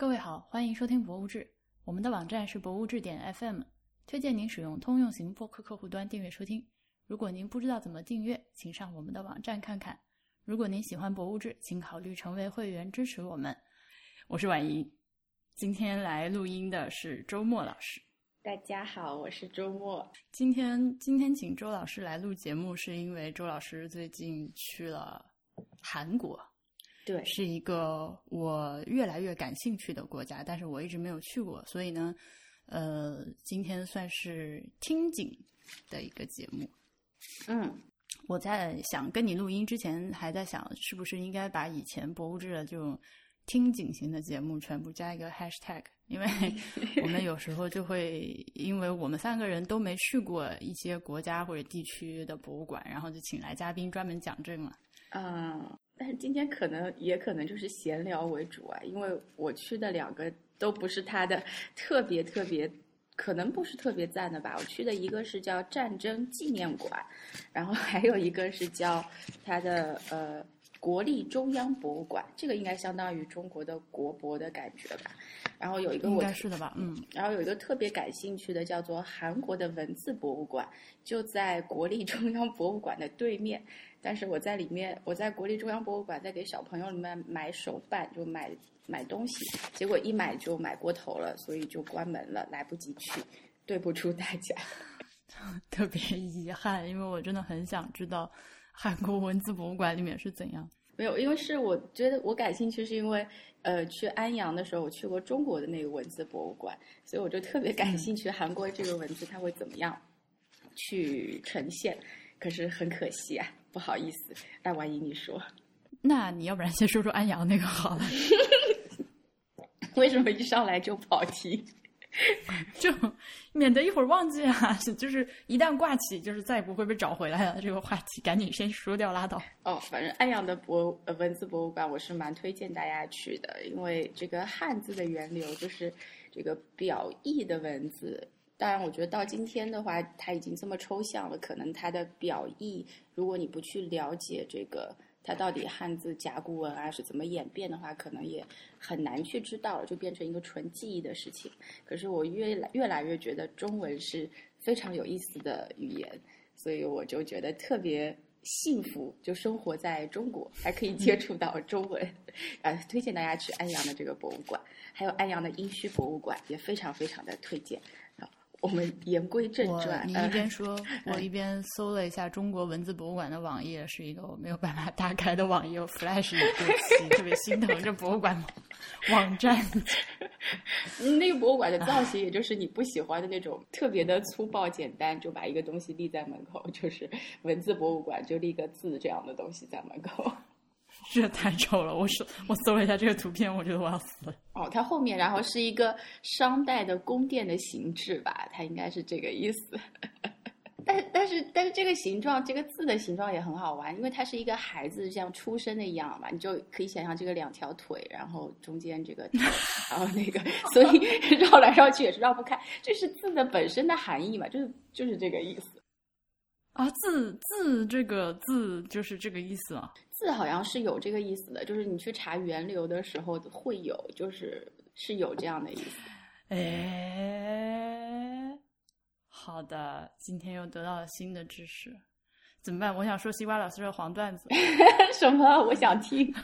[0.00, 1.40] 各位好，欢迎收听《博物志》，
[1.84, 3.62] 我们的网站是博物志点 FM，
[4.06, 6.64] 推荐您使用通用型播客客户端订阅收听。
[7.08, 9.98] 如果您不知道怎么订阅，请上我们的网站看看。
[10.44, 13.56] 如果您喜欢《博物志》，请考虑成为会员支持我们。
[14.28, 14.88] 我是婉莹，
[15.56, 18.00] 今天来录音的是周末老师。
[18.40, 20.08] 大家好，我是周末。
[20.30, 25.26] 今天今天请周老师来录节目，是因为周老师最近去了
[25.82, 26.40] 韩国。
[27.08, 32.14] 对，是一个我越来越感兴趣的国家，但是我一直没有去过，所以呢，
[32.66, 35.34] 呃，今天算是听景
[35.88, 36.68] 的一个节目。
[37.46, 37.82] 嗯，
[38.26, 43.00] 我在想跟你录音之前，还在想是不是应该把以前博物志的这种
[43.46, 46.26] 听景型的节目全部加一个 hashtag，因为
[47.02, 54.74] 我们有时候就会，因为我们三个人都没去过一些国家或者地区的博物馆，然后就请来嘉宾专门讲这个嘛。
[55.08, 55.78] 啊。
[55.98, 61.42] 但是今天可能也可能就是闲聊为主啊，因为我去的两个都不是他的
[61.74, 62.70] 特别特别，
[63.16, 64.54] 可能不是特别赞的吧。
[64.58, 67.04] 我去的一个是叫战争纪念馆，
[67.52, 69.04] 然后还有一个是叫
[69.44, 70.44] 他的呃
[70.78, 75.10] 国立中央博物馆，这个应该相当于中国的国博的感觉吧。
[75.58, 76.96] 然后有一个我应该是的吧，嗯。
[77.12, 80.68] 然后有一个特别感兴趣的叫做韩国的文字博物馆，
[81.02, 83.60] 就在国立中央博物馆的对面。
[84.00, 88.50] 但是我在里面，我在国立中央博物馆在给小朋友里面买手办，就买
[88.86, 93.20] 买东西，结果一买就买过头了，所以就关门了，来不及去，
[93.66, 94.54] 对不出大家，
[95.70, 98.30] 特别遗憾，因为我真的很想知道
[98.72, 100.68] 韩国文字博物馆里面是怎样。
[100.96, 103.26] 没有，因为是我觉得我感兴趣，是因为
[103.62, 110.00] 呃去安阳的时候我去过中国的那个文字博物馆，所以我就特别感兴趣韩国这个文字它会怎么样
[110.74, 111.96] 去呈现，
[112.38, 113.46] 可是很可惜啊。
[113.72, 115.42] 不好意思，那万一你说，
[116.00, 118.02] 那你要不然先说说安阳那个好了。
[119.96, 121.64] 为什么一上来就跑题？
[122.80, 122.90] 就
[123.52, 124.72] 免得一会儿忘记啊！
[124.96, 127.60] 就是一旦挂起，就是再也不会被找回来了。
[127.60, 129.40] 这个话题赶紧先说掉，拉倒。
[129.62, 135.92] 哦，反正安阳的博呃文字博物馆，我是蛮推荐大家去的，因为这个汉字的源流就是
[136.32, 138.26] 这个表意的文字。
[138.58, 144.92] 当然，我觉得到今天的话，它已经这么抽象了，可能它的表意，如果你不去了解这个
[145.22, 148.44] 它到底汉字甲骨文啊是怎么演变的话，可能也
[148.76, 151.48] 很难去知道，就变成一个纯记忆的事情。
[151.84, 156.20] 可是我越来越来越觉得中文是非常有意思的语言，
[156.56, 162.04] 所以我就觉得特别幸福，就生活在中国，还可以接触到中文。
[162.62, 164.60] 呃，推荐大家去安阳的这个博物馆，
[164.92, 167.80] 还有安阳的殷墟博物馆，也非常非常的推荐。
[168.60, 170.76] 我们言归正传，你一边说，
[171.06, 178.44] 我一边搜了一下中国文字博物馆的网页，是一个我没有办法打开的网页，Flash 也过期，特别心疼这博物馆
[179.10, 179.64] 网站。
[181.18, 187.08] 那个博物馆的造型，也就是你不喜欢的那种，特别的粗暴简单，就把一个东西立在门口，就是
[187.42, 190.32] 文字博物馆，就立个字这样的东西在门口。
[191.10, 191.94] 这太丑了！
[191.94, 194.34] 我搜我搜了一下这个图片，我觉得我要死了。
[194.52, 199.78] 哦，它后面然后是一个商代的宫殿的形制吧，它应该是这个意思。
[200.86, 209.28] 但但是但是这个形状，这个字的形状也很好玩，因为它是一个孩子像出生的一样嘛，你就可以想象这个两条腿，然后中间这个，
[209.90, 210.40] 然后那个，
[210.72, 210.98] 所以
[211.36, 212.58] 绕来绕去也是绕不开。
[212.80, 215.77] 这是字的本身的含义嘛，就是就是这个意思。
[216.78, 219.92] 啊，字字这个字就是这个意思啊。
[220.12, 225.98] 字好像是有这个意思的，就是你去查源流的时候会有，就是是有这样的意思。
[226.50, 228.56] 哎，
[229.28, 231.92] 好的，今天又得到了新的知识，
[232.62, 232.94] 怎么办？
[232.94, 234.48] 我想说西瓜老师的黄段子。
[235.12, 235.44] 什么？
[235.66, 236.30] 我想听。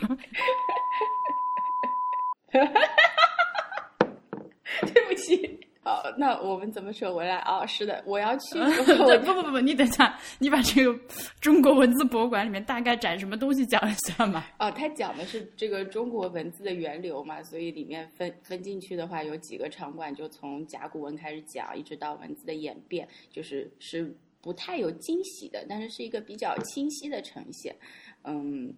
[4.82, 5.63] 对不起。
[5.84, 7.66] 好，那我们怎么扯回来啊？
[7.66, 8.58] 是的，我要去。
[9.24, 10.98] 不不不不，你等一下，你把这个
[11.42, 14.46] 中国文字博物馆里面大概展什么东西讲一下嘛？
[14.58, 27.76] 哦，它讲的是这个中国文字的源流嘛，所以里面分分进去的话，有几个场馆，就从甲骨文开始讲，一直到文字的演变，就是是不太有惊喜的，但是是一个比较清晰的呈现，
[28.22, 28.74] 嗯。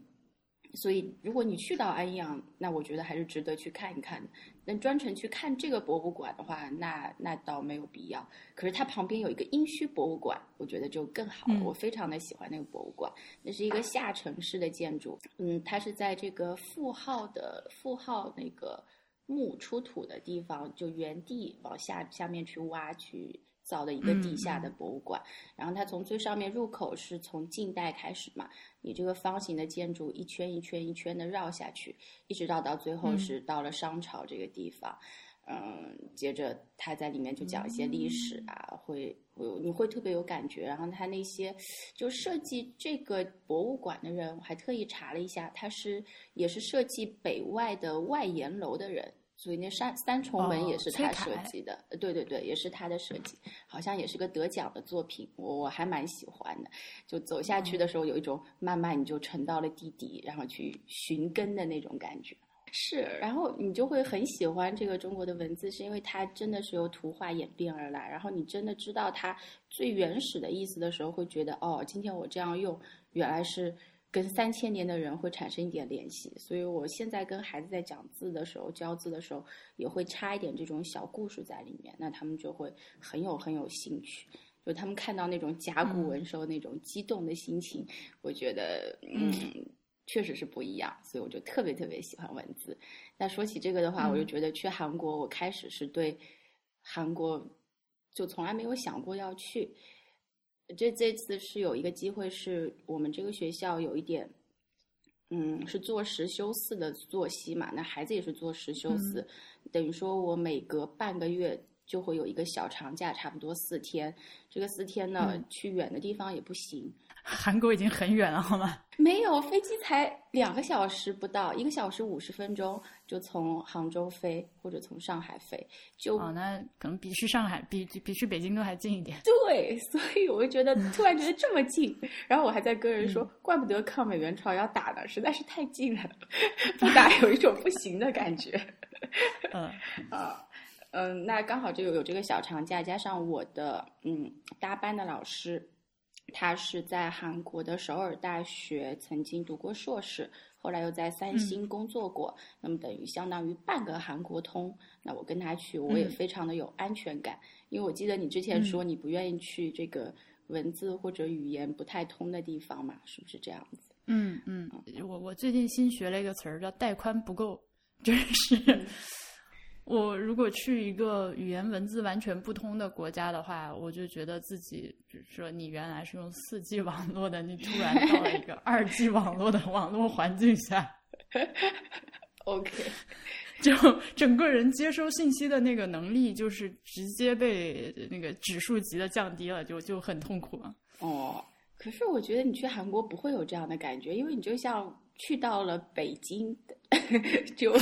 [0.75, 4.23] 所以，如果你去到安阳，那我觉得还是值得去看一看。
[4.69, 8.29] 那专程去看这个博物馆的话，那那倒没有必要。
[8.55, 11.63] 可是它旁边有一个殷墟博物馆，我觉得就更好了。
[11.63, 13.11] 我非常的喜欢那个博物馆，
[13.43, 15.17] 那是一个下沉式的建筑。
[15.39, 18.83] 嗯，它是在这个富号的富号那个
[19.27, 23.39] 墓出土的地方，就原地往下下面去挖去。
[23.67, 25.21] 造的一个地下的博物馆。
[25.57, 28.49] 然后它从最上面入口是从近代开始嘛，
[28.81, 31.95] 你这个方形的建筑一圈一圈一圈的绕下去，
[32.29, 34.97] 一直到到最后是到了商朝这个地方。
[35.49, 40.67] 嗯，接着他在里面就讲一些历史啊，会会你会特别有感觉。
[40.67, 41.55] 然后他那些
[41.95, 46.05] 就设计这个博物馆的人，我还特意查了一下，他是
[46.35, 51.79] 也是设计北外的外檐楼的人，所以那三三重门也是他设计的。
[52.01, 53.37] 对对对，也是他的设计，
[53.67, 56.71] 好像也是个得奖的作品，我我还蛮喜欢的。
[57.07, 62.37] 就走下去的时候，有一种慢慢你就沉到了地底，然后去寻根的那种感觉。
[62.73, 68.09] 是，然后你就会很喜欢这个中国的文字，是因为它真的是由图画演变而来。
[68.11, 69.35] 然后你真的知道它
[69.71, 72.79] 最原始的意思的时候，会觉得哦，今天我这样用，
[73.13, 73.75] 原来是
[74.17, 76.33] 跟三千年的人会产生一点联系。
[76.39, 79.45] 所以我现在跟孩子在讲字的时候，教字的时候，
[79.77, 84.27] 也会插一点这种小故事在里面，那他们就会很有很有兴趣。
[84.65, 87.87] 就他们看到那种甲骨文时候那种激动的心情，
[88.23, 89.31] 我觉得嗯。
[90.09, 92.79] 确实是不一样，所以我就特别特别喜欢文字。
[93.19, 96.17] 那说起这个的话，我就觉得去韩国，我开始是对
[96.81, 97.45] 韩国
[98.15, 99.75] 就从来没有想过要去。
[100.77, 104.29] 这这次是有一个机会，是我们这个学校有一点，
[105.31, 107.71] 嗯，是做实修四的作息嘛。
[107.73, 109.27] 那孩子也是做实修四，
[109.71, 114.15] 等于说我每隔半个月就会有一个小长假，差不多四天。
[114.51, 116.93] 这个四天呢，去远的地方也不行。
[117.29, 118.79] 韩国已经很远了，好吗？
[118.97, 125.67] 没有飞机才两个小时不到，一个小时五十分钟就从杭州飞，或者从上海飞，
[125.99, 129.19] 就哦，那可能比去上海、比比去北京都还近一点。
[129.45, 131.95] 对，所以我就觉得突然觉得这么近，
[132.29, 136.09] 然后我还在跟人说，怪不得抗美援朝要打呢，实在是太近了，
[136.79, 138.59] 不打有一种不行的感觉。
[139.53, 139.71] 嗯
[140.11, 140.43] 啊
[140.91, 145.69] 嗯，那刚好就有有这个小长假，加上我的嗯搭班的老师。
[146.33, 150.29] 他是在韩国的首尔大学曾经读过硕士，
[150.59, 154.77] 后来又在三星工作过，那么等于相当于半个韩国通。
[155.05, 160.13] 那我跟他去，我也非常的有安全感，因为我记得你之前说你不愿意去这个
[160.49, 163.95] 文字或者语言不太通的地方嘛，是不是这样子？
[164.07, 164.69] 嗯嗯，
[165.09, 167.63] 我我最近新学了一个词儿叫带宽不够，
[168.03, 168.85] 真是。
[169.87, 180.93] 我如果去一个语言文字完全不通的国家的话，我就觉得自己，比如说你原来是用四 G 网络的，你突然到了一个二 G 网络的网络环境下
[182.47, 182.73] ，OK，
[183.63, 183.73] 就
[184.17, 190.75] 整个人接收信息的那个能力就是直接被那个指数级的降低了，就就很痛苦了。
[190.99, 191.45] 哦，
[191.79, 196.57] 可是我觉得你去韩国不会有这样的感觉，因为你就像去到了北京，
[197.57, 197.73] 就。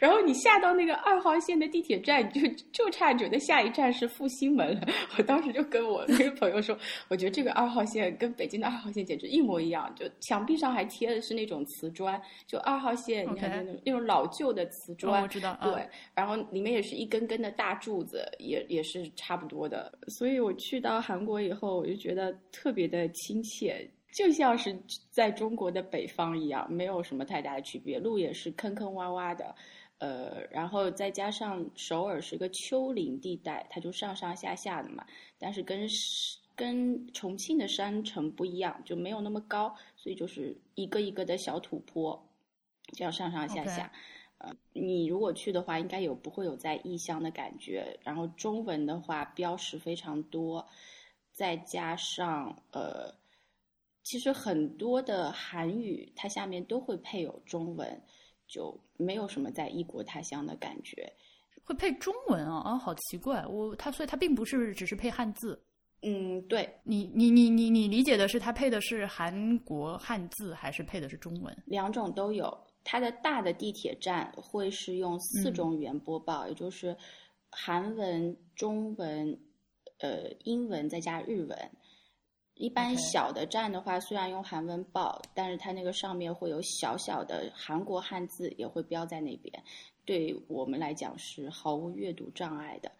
[0.00, 2.40] 然后你下到那个二号线的地铁站，就
[2.72, 4.88] 就差觉得下一站是复兴门了。
[5.18, 6.76] 我当时就跟我那个朋友说，
[7.08, 19.92] 我觉得这个二号线跟北京的二号线简直一模一样，就墙壁上还贴的是那种瓷砖，就二号线你看那种那种老旧的瓷砖，我知道，对，然后里面也是一根根的大柱子，也也是差不多的。
[20.08, 23.86] 所以我去到韩国以后，我就觉得特别的亲切。
[24.12, 24.76] 就像是
[25.12, 29.54] 在中国的北方一样，没有什么太大的区别，路也是坑坑洼洼的，
[30.00, 35.06] 呃，然后再加上首尔是个丘陵地带，它就上上下下的嘛，
[35.38, 35.88] 但是跟
[36.56, 42.20] 跟重庆的山城不一样，就没有那么高，所以就是一个一个的小土坡，
[42.92, 43.90] 这样上上下下，
[44.38, 50.66] 呃，你如果去的话，应该有不会有在异乡的感觉，然后中文的话标识非常多，
[51.32, 53.14] 再加上呃。
[54.02, 58.02] 其实很多的韩语，它下面都会配有中文，
[58.50, 61.10] 就没有什么在异国他乡的感觉。
[61.62, 63.46] 会配中文啊啊，好奇怪！
[63.46, 65.62] 我它所以它并不是只是配汉字。
[66.02, 71.56] 嗯，对你你你你你理解的是它配的是韩国汉字，还是配的是中文？
[71.66, 72.66] 两种都有。
[72.82, 76.96] 它的大的地铁站会是用四种语言播报，也就是
[77.50, 79.38] 韩文、中文、
[79.98, 81.70] 呃英文再加日文。
[82.60, 89.50] 一般小的站的话，虽然用韩文报，但是它那个上面会有小小的韩国汉字，也会标在那边。
[90.04, 92.92] 对我们来讲是毫无阅读障碍的。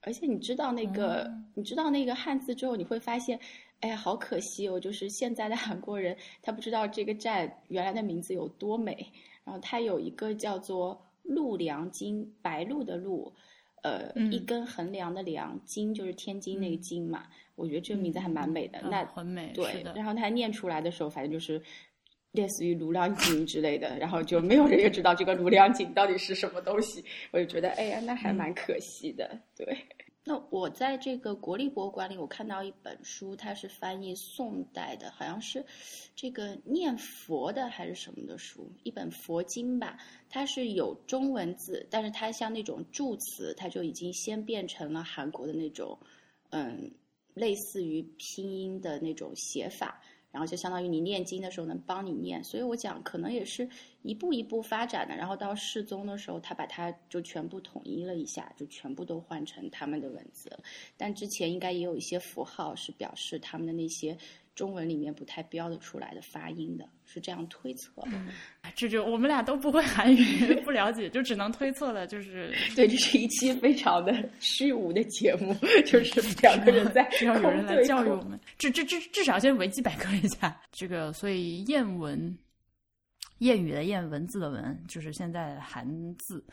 [0.00, 3.38] 而且你知道那个，你知道那个汉字之后，你会发现，
[3.78, 4.80] 哎呀，好可惜哦！
[4.80, 9.12] 就是现在的韩国人，他不知道这个站原来的名字有多美。
[9.44, 13.32] 然后它有一个叫做陆良金，白鹭的鹭，
[13.82, 17.26] 呃，一根横梁的梁，金就是天津那个金嘛。
[17.58, 19.82] 我觉得这个名字还蛮美的，那很美，对。
[19.94, 21.60] 然后他念出来的时候，反正就是
[22.32, 29.38] 类似于卢亮锦之类的，然后就没有人也知道这个卢亮锦到底是什么东西，我就觉得哎呀，那还蛮可惜的。
[29.56, 29.76] 对，
[30.24, 35.64] 那我在这个国立博物馆里，我看到一本书，它是翻译宋代的，好像是
[36.14, 39.98] 这个念佛的还是什么的书，一本佛经吧。
[40.28, 45.98] 它是有中文字，但是它像那种注词，它就已经先变成了韩国的那种，
[46.50, 46.90] 嗯，
[47.38, 50.00] 类似于拼音的那种写法。
[50.30, 53.66] 然后就相当于你念经的时候能帮你念，所以我讲可能也是
[54.02, 55.16] 一步一步发展的。
[55.16, 60.50] 然后到世宗的时候，他把它就全部统一了一下，就全部都换成他们的文字。
[60.98, 64.16] 但之前应该也有一些符号是表示他们的那些。
[64.58, 68.02] 中文里面不太标得出来的发音的，是这样推测。
[68.06, 68.26] 嗯，
[68.74, 72.08] 这就我们俩都不会韩语，不了解，就只能推测了。
[72.08, 75.54] 就是 对，这是一期非常的虚无的节目，
[75.86, 78.36] 就是两个人在 需要有人来教育我们。
[78.58, 81.12] 至至至至少先维基百科一下这个。
[81.12, 82.36] 所以谚文、
[83.38, 85.86] 谚语的谚文字的文，就是现在韩
[86.16, 86.44] 字。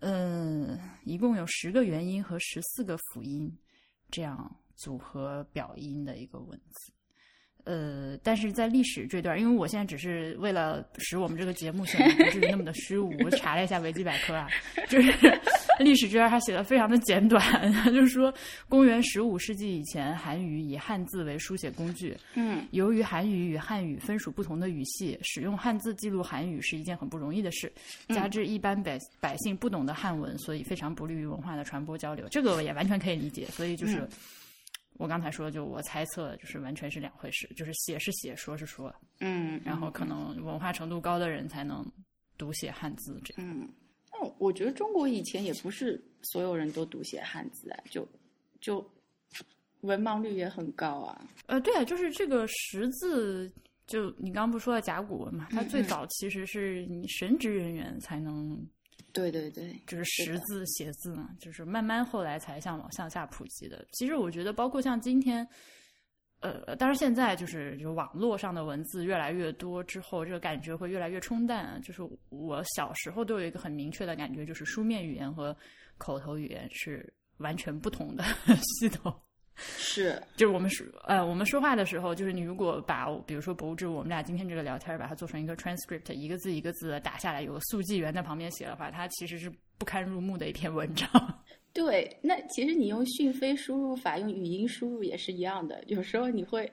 [0.00, 3.50] 嗯，一共有十个元音和十四个辅音，
[4.10, 6.92] 这样组合表音的一个文字。
[7.64, 14.48] 呃，但是在历史这段，因为我现在只是为了使我们这个节目显得不至于那么的虚无，我查了一下维基百科啊，
[14.88, 15.12] 就是
[15.80, 18.32] 历史这段它写的非常的简短，就是说
[18.68, 22.16] 公元十五世纪以前，韩语以汉字为书写工具。
[22.34, 27.72] 嗯，由于韩语与汉语分属不同的语系，使用汉字记录韩语是一件很不容易的事，
[28.08, 32.26] 加之一般百百姓不懂得汉文，所以非常不利于文化的传播交流。
[32.30, 34.06] 这个我也完全可以理解，所以就是。
[35.00, 41.82] 我刚才说，就我猜测，就是完全是两回事，就是写是写，说是说，嗯，然后可能文化程度高的人才能
[42.36, 43.50] 读写汉字这样。
[43.50, 43.66] 嗯，
[44.12, 48.06] 那我觉得中国以前也不是所有人都读写汉字啊，就
[48.60, 48.86] 就
[49.80, 51.26] 文盲率也很高啊。
[51.46, 53.50] 呃，对啊，就是这个识字，
[53.86, 58.62] 就你刚刚不说了甲骨文嘛，它最早其实是你神职人员才能。
[59.12, 63.84] 对对对，就是识字写字嘛，就是慢慢后来才向往向下普及的。
[63.92, 65.46] 其实我觉得，包括像今天，
[66.40, 71.80] 呃，当然现在就是就网络上的文字越来越多之后，这个感觉会越来越冲淡。
[71.82, 75.56] 就是我小时候都有一个很明确的感觉，就是书面语言和
[75.98, 78.24] 口头语言是完全不同的
[78.80, 79.14] 系统。
[79.76, 91.08] 是，就是我们说，呃，我们说话的时候，就是你如果把，比如说博物志，我们俩今天这个聊天，把它做成一个 transcript，一个字一个字打下来，有个速记员在旁边写的话，它其实是不堪入目的一篇文章。
[91.72, 95.82] 对，那其实你用讯飞输入法，用语音输入也是一样的。
[95.86, 96.70] 有时候你会，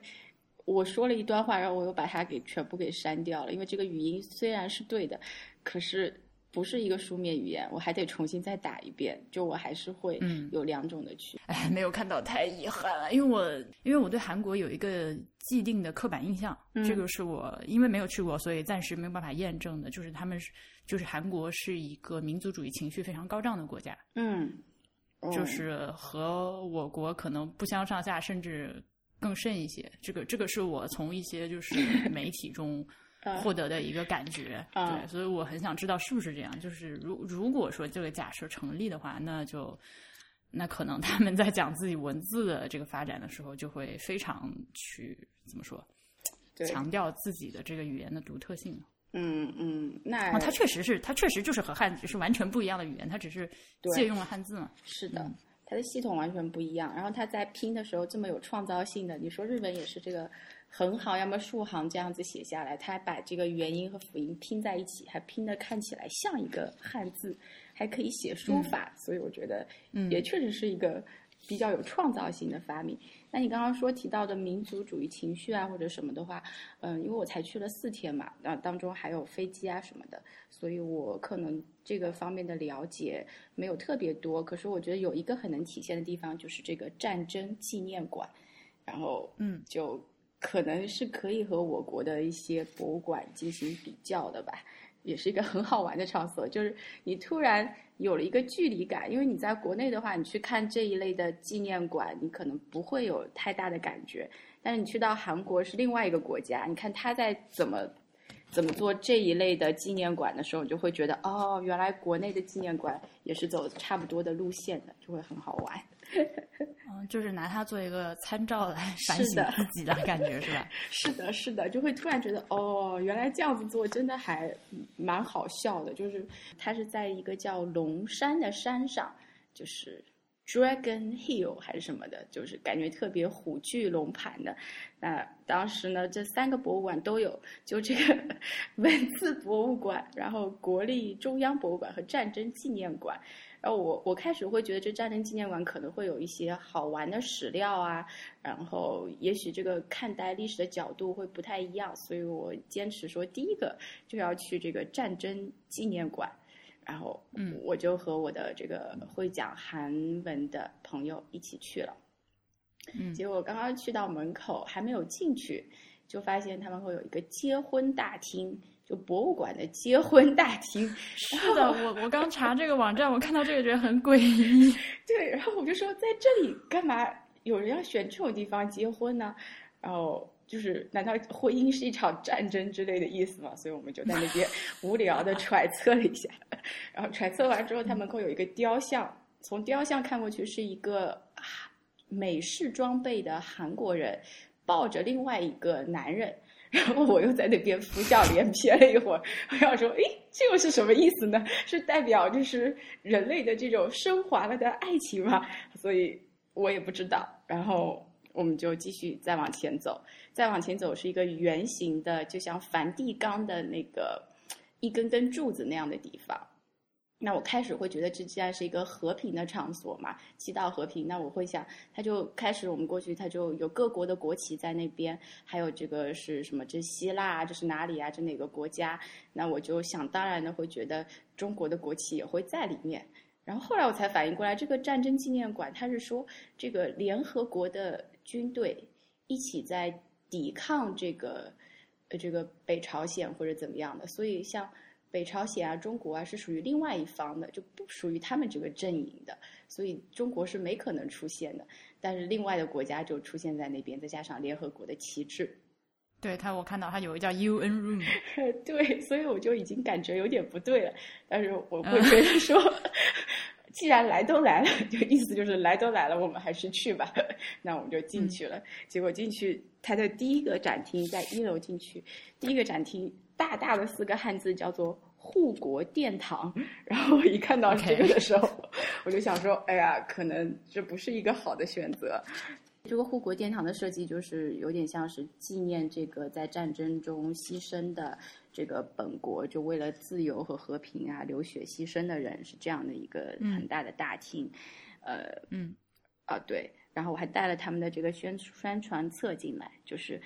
[0.64, 5.20] 我说了一段话，然后我又把它给全部给删掉了，因为这个语音虽然是对的，
[5.62, 6.18] 可是。
[6.50, 10.18] 不是一个书面语言，我还得重新再打一遍，就我还是会
[10.50, 11.38] 有两种的区。
[11.46, 13.50] 哎，没有看到太遗憾了，因为我
[13.82, 20.50] 因为我对韩国有一个既定的刻板印象，这个是我因为没有去过，所以暂时没有办法验证的，就是他们是
[20.86, 24.50] 就是韩国是一个民族主义情绪非常高涨的国家，嗯，
[25.32, 28.82] 就是和我国可能不相上下，甚至
[29.20, 29.90] 更甚一些。
[30.00, 31.74] 这个这个是我从一些就是
[32.08, 32.86] 媒体中。
[33.36, 36.60] 获得的一个感觉，对，所以我很想知道是不是这样。
[36.60, 39.78] 就是如如果说这个假设成立的话，那就
[40.50, 45.16] 那可能他们在讲自己文字的这个发展的时候，就会非常去
[45.46, 45.86] 怎么说，
[46.66, 48.82] 强调自己的这个语言的独特性。
[49.12, 53.48] 嗯嗯，那它确实是，它确实就是和汉字是完全不一样的语言，它只是
[53.94, 54.70] 借用了汉字嘛。
[54.84, 55.30] 是的，
[55.64, 56.94] 它的系统完全不一样。
[56.94, 60.30] 然后它在拼的时候这么有创造性的，你说日本也是这个。
[60.70, 67.36] 横行要么竖行这样子写下来，他还把这个元音和辅音拼在一起，还拼的看起来像一个汉字，
[67.72, 69.66] 还可以写书法，所以我觉得
[70.10, 71.02] 也确实是一个
[71.46, 72.96] 比较有创造性的发明。
[73.30, 76.42] 那你刚刚说提到的民族主义情绪啊或者什么的话，
[76.80, 84.44] 嗯，因为我才去了四天嘛，那当中还有飞机啊什么的，所以我可能这个方面的了解没有特别多。
[84.44, 88.28] 可是我觉得有一个很能体现的地方，就是这个战争纪念馆，
[88.84, 89.98] 然后嗯就。
[90.40, 94.52] 可能是可以和我国的一些博物馆进行比较的吧，
[95.02, 96.48] 也是一个很好玩的场所。
[96.48, 104.30] 就是你突然有了一个距离感，因为你在国内的话，你去看这一类的纪念馆，你可能不会有太大的感觉。
[104.62, 107.88] 但是你去到韩国是另外一个国家，你看他在怎么
[108.50, 115.80] 怎么做这一类的纪念馆的时候，你就会觉得哦，原来国内的纪念馆也是走差不多的路线的，就会很好玩。
[116.90, 120.68] 嗯，就是拿它做一个参照来反省自己的感觉，是吧？
[120.90, 124.50] 是的，是的，就会突然觉得，哦，原来这样子做真的还
[124.96, 125.92] 蛮好笑的。
[125.92, 129.14] 就是它是在一个叫龙山的山上，
[129.52, 130.02] 就是
[130.46, 134.56] Dragon Hill 还是什么的，就是感觉特别虎踞龙盘的。
[134.98, 138.18] 那当时呢，这三个博物馆都有，就这个
[138.76, 143.20] 文字博物馆，然后国立中央博物馆和战争纪念馆。
[143.60, 148.06] 然后我我开始会觉得这战争纪念馆可能会有一些好玩的史料啊，
[148.42, 156.30] 然后也许这个看待历史的角度会不太一样，所以我坚持说第一个就要去这个战争纪念馆。
[156.84, 159.92] 然后，嗯，我就和我的这个会讲韩
[160.24, 161.94] 文的朋友一起去了。
[162.94, 165.68] 嗯，结果刚刚去到门口，还没有进去，
[166.06, 170.88] 就发现他们会有一个结婚大厅，就博物馆的结婚大厅。
[171.16, 174.72] 是的，我我刚查这个网站，我看到这个觉得很诡异。
[175.06, 177.06] 对，然后我就说，在这里干嘛
[177.42, 179.34] 有人要选这种地方结婚呢？
[179.80, 180.32] 然后。
[180.48, 183.54] 就是难道婚姻是一场战争之类的意思吗？
[183.54, 184.48] 所以我们就在那边
[184.80, 186.30] 无聊的揣测了一下，
[186.94, 191.20] 然后揣测完之后，他门口有一个雕像，从雕像看过去是一个
[192.08, 194.18] 美式装备的韩国人
[194.64, 196.34] 抱着另外一个男人，
[196.70, 201.44] 然后我又在那边浮笑连篇了一会儿，我要说，诶，这又是什么意思呢？
[201.66, 205.46] 是代表就是人类的这种升华了的爱情吗？
[205.74, 206.20] 所以
[206.54, 207.28] 我也不知道。
[207.46, 208.04] 然后。
[208.34, 210.00] 我们就继续再往前走，
[210.32, 214.22] 再往前走是一个圆形的，就像梵蒂冈的那个
[214.78, 216.40] 一根根柱子那样的地方。
[217.20, 221.08] 那我开始会觉得这既然是一个和平的场所嘛，祈祷和平。
[221.08, 226.64] 那我会想，他就开始我们过去，他就有各国的国旗在那边，还有这个是什么？
[226.64, 228.08] 这希腊啊，这是哪里啊？
[228.08, 229.00] 这哪个国家？
[229.32, 231.04] 那我就想当然的会觉得
[231.36, 233.04] 中国的国旗也会在里面。
[233.44, 236.24] 然后后来我才反应过来，这个战争纪念馆，它是说
[236.56, 238.86] 这个联合国的军队
[239.26, 241.52] 一起在抵抗这个
[242.10, 244.70] 呃这个北朝鲜或者怎么样的，所以像
[245.10, 249.36] 北朝鲜啊、中国啊是属于另外一方的，就不属于他们这个阵营的，
[249.68, 251.66] 所以中国是没可能出现的。
[252.00, 255.50] 但是另外的国家就出现在那边，再加上联合国的旗帜。
[256.20, 258.04] 对他，我看到他有一叫 UN Room。
[258.66, 260.92] 对，所以我就已经感觉有点不对了。
[261.28, 262.60] 但是我会觉得说，
[263.72, 267.12] 既然来都来了， 就意思就是来都来了，我们还是去吧。
[267.62, 268.60] 那我们就进去了。
[268.88, 272.02] 结果进去，他的第一个展厅在一楼进去，
[272.40, 276.52] 第一个展厅大大的四个汉字叫做“护国殿堂”。
[276.84, 278.46] 然后我一看到这个的时候，
[279.04, 282.22] 我就想说，哎呀，可能这不是一个好的选择。
[282.84, 288.16] 这个护国殿堂的设计就是有点像是纪念这个在战争中牺牲的
[288.50, 294.50] 这个本国，就为了自由和和平啊流血牺牲的人，是这样的一个很大的大厅。
[295.00, 295.74] 呃，嗯，
[296.24, 300.20] 啊对，然后我还带了他们的这个宣宣传册进来，就是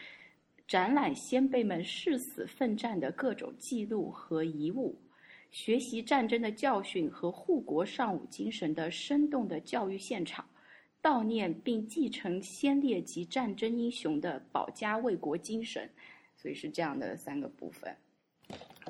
[0.66, 4.98] 展览先辈们誓死奋战的各种记录和遗物，
[5.50, 10.44] 学习战争的教训和护国尚武精神的生动的教育现场。
[11.02, 15.90] 悼念并继承先烈及战争英雄的保家卫国精神，
[16.36, 17.92] 所以是这样的三个部分。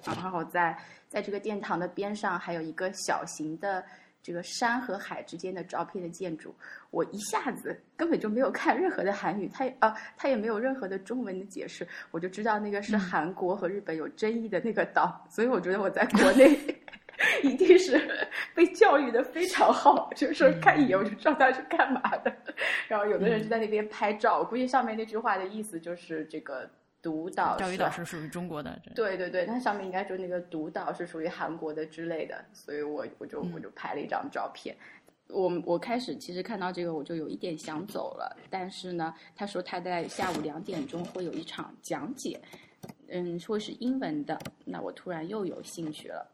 [0.04, 3.82] 然后在在这个殿堂的边上还有一个小型的
[4.22, 6.54] 这个山和海之间的照片的建筑，
[6.90, 16.58] 我一下子根本就没有看任何的韩语，它啊它也没有任何的中文的解释，我就知道那个是韩国和日本有争议的那个岛，所以我觉得我在国内。
[17.42, 18.00] 一定是
[18.54, 22.34] 被教育的非常好，就是说看一眼我就知道他是干嘛的。
[22.88, 26.68] 然后有的人就在那边拍照，我估计上面那句话的意思就是这个
[27.02, 27.56] 独岛。
[27.58, 28.80] 钓鱼岛是属于中国的。
[28.94, 34.74] 对对对，它上面应该就那个独岛是属于韩国的之类的，所以我我就我就拍了一张照片。
[35.28, 42.40] 我我开始其实看到这个我就有一点想走了，但是呢，他说他在下午两点钟会有一场讲解，
[43.08, 46.30] 嗯，说是英文的，那我突然又有兴趣了。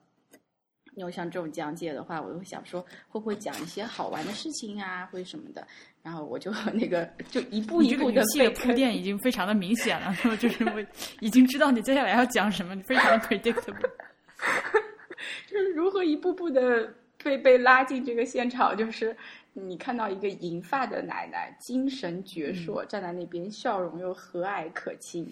[0.95, 5.67] 因为像这种讲解的话，我就想说会不会讲一些好玩的事情啊，或者什么的。
[6.03, 8.23] 然后我就那个就一步一步的
[8.55, 10.85] 铺垫已经非常的明显了， 就是我
[11.21, 13.91] 已经知道你接下来要讲什么，你非常的 predictable。
[15.47, 16.89] 就是如何一步步的
[17.23, 19.15] 被被拉进这个现场，就是
[19.53, 25.31] 你看到一个银发的奶奶，精神矍铄，站在那边，笑容又和蔼可亲。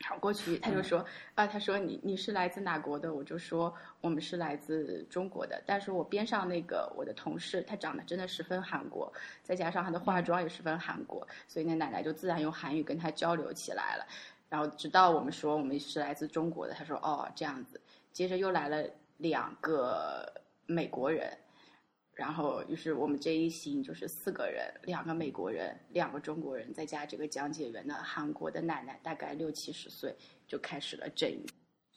[0.00, 3.12] 跑过去，他就说啊，他说你你是来自哪国的？
[3.12, 5.62] 我就说我们是来自中国的。
[5.66, 14.06] 但是我边上那个我的同事，他长得真的十分韩国，再加上他的化妆也十分韩国，所以那奶奶就自然用韩语跟他交流起来了。
[14.48, 17.80] 然后直到我们说我们是来自中国的，他说哦这样子。
[18.12, 18.84] 接着又来了
[19.18, 20.32] 两个
[20.66, 21.30] 美国人。
[22.20, 30.14] 然后就是我们这一行就是四个人，两个美国人，两个中国人，再加这个讲解员的韩国的奶奶，大概六七十岁，
[30.46, 31.42] 就开始了阵营。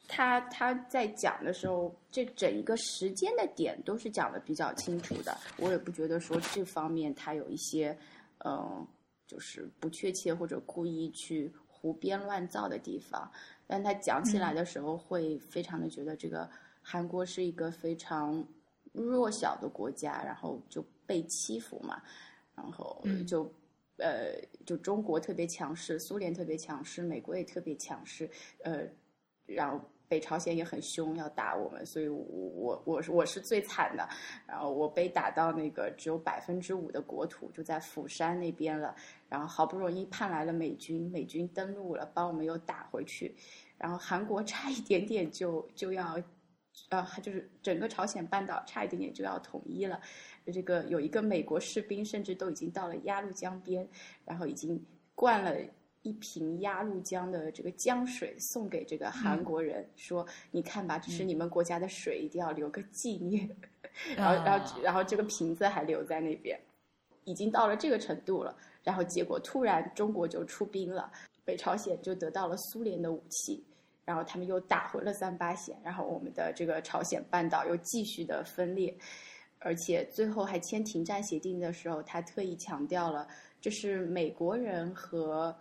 [0.08, 5.38] 他他在讲的时候，这整一个时间的点都是讲的比较清楚的。
[5.58, 7.98] 我也不觉得说这方面他有一些，
[8.46, 8.88] 嗯，
[9.28, 13.30] 就是不确切或者故意去胡编乱造的地方。
[13.68, 16.50] 但他讲起来的时候，会非常的觉得这个
[16.82, 18.48] 韩国是一个非常
[18.94, 22.02] 弱小的国家，然后就被欺负嘛，
[22.56, 23.52] 然后就。
[23.98, 24.34] 呃，
[24.66, 28.28] 就中国特别强势，苏联特别强势，美国也特别强势，
[28.64, 28.82] 呃，
[29.46, 34.10] 然后北朝鲜也很凶，要打我们，所以我我我是我是最惨的，
[34.48, 38.96] 然后我被打到那个只有百分之五的国土，就在釜山那边了，
[39.30, 43.36] 然后好不容易盼来了美军，美军登陆了，把我们又打回去，
[43.78, 46.20] 然后韩国差一点点就就要，
[46.90, 50.00] 呃，就是整个朝鲜半岛差一点点就要统一了。
[50.52, 53.88] 这个有一个美国士兵，甚至都已经到了鸭绿江边，
[54.26, 54.84] 然后已经
[55.16, 55.56] 灌了
[56.02, 63.50] 一瓶鸭绿江的这个江水送给这个韩国人，说：“你看吧，这是你们国家的水，一定要留个纪念。
[64.18, 66.60] ”然后，然后，然后这个瓶子还留在那边，
[67.24, 68.56] 已经到了这个程度了。
[68.84, 71.10] 然后结果突然中国就出兵了，
[71.46, 73.64] 北朝鲜就得到了苏联的武器，
[74.06, 78.98] 然后他们又打回了三八线，然后我们的这个朝鲜半岛又继续的分裂。
[79.66, 83.26] 而且最后还签停战协定的时候，他特意强调了
[83.62, 85.56] 这是美国人和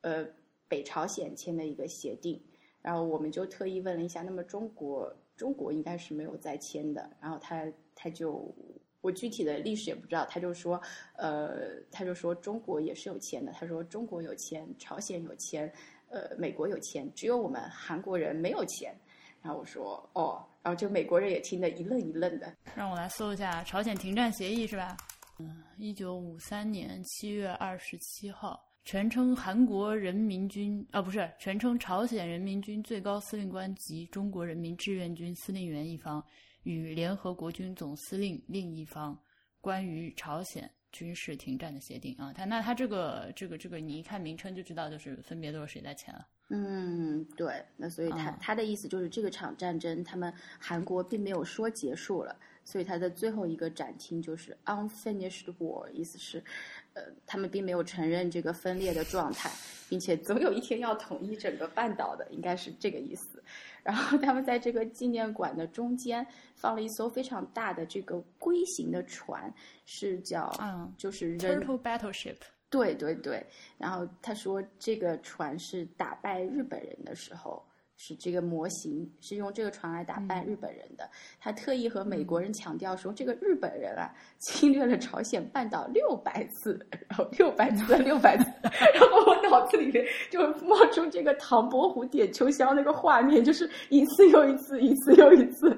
[0.00, 0.26] 呃
[0.66, 2.42] 北朝鲜签的一个协定。
[2.82, 7.08] 然后我们就特意问了一下，那么中国中国应该是没有再签的。
[7.20, 8.52] 然后他他就
[9.00, 10.82] 我具体的历史也不知道，他就说
[11.16, 13.52] 呃他就说中国也是有签的。
[13.52, 15.72] 他说中国有签，朝鲜有签，
[16.14, 18.94] 呃美国有钱，只有我们韩国人没有钱。
[19.42, 20.46] 然后我说哦。
[20.64, 22.50] 然后就美国人也听得一愣一愣的。
[22.74, 24.96] 让我来搜一下朝鲜停战协议是吧？
[25.38, 36.24] 嗯，一九五三年七月二十七号，全称韩国人民军啊，不是全称朝鲜人民军最高司令官及中国人民志愿军司令员一方
[36.62, 39.14] 与联合国军总司令另一方
[39.60, 42.32] 关于朝鲜军事停战的协定啊。
[42.32, 46.24] 他那他这个这个这个，你一看名称就知道，就是分别都是谁在签了。
[46.50, 56.44] 嗯，对，那所以他他的意思就是这个场战争，他们韩国并没有说结束了，所以他的最后一个展厅就是 unfinished war，意思是，
[56.92, 59.50] 呃，他们并没有承认这个分裂的状态，
[59.88, 63.42] 并且总有一天要统一整个半岛的，应该是这个意思。
[63.84, 69.54] 然后他们在这个纪念馆的中间放了一艘非常大的这个龟形的船，
[69.86, 72.38] 是叫嗯，就是 turtle battleship。
[72.70, 73.46] 对对对，
[73.78, 77.64] 然后他说这个船是打败日本人的时候。
[77.96, 81.08] 是这个模型是用这个船来打败日本人的。
[81.40, 86.78] 他特意和美国人强调说，这个日本人啊，侵略了朝鲜半岛六百次，
[87.08, 88.44] 然后六百次，六百次。
[88.94, 95.68] 然后我脑子里面就冒出这个唐伯虎点秋香那个画面，就是一次又一次，一次又一次。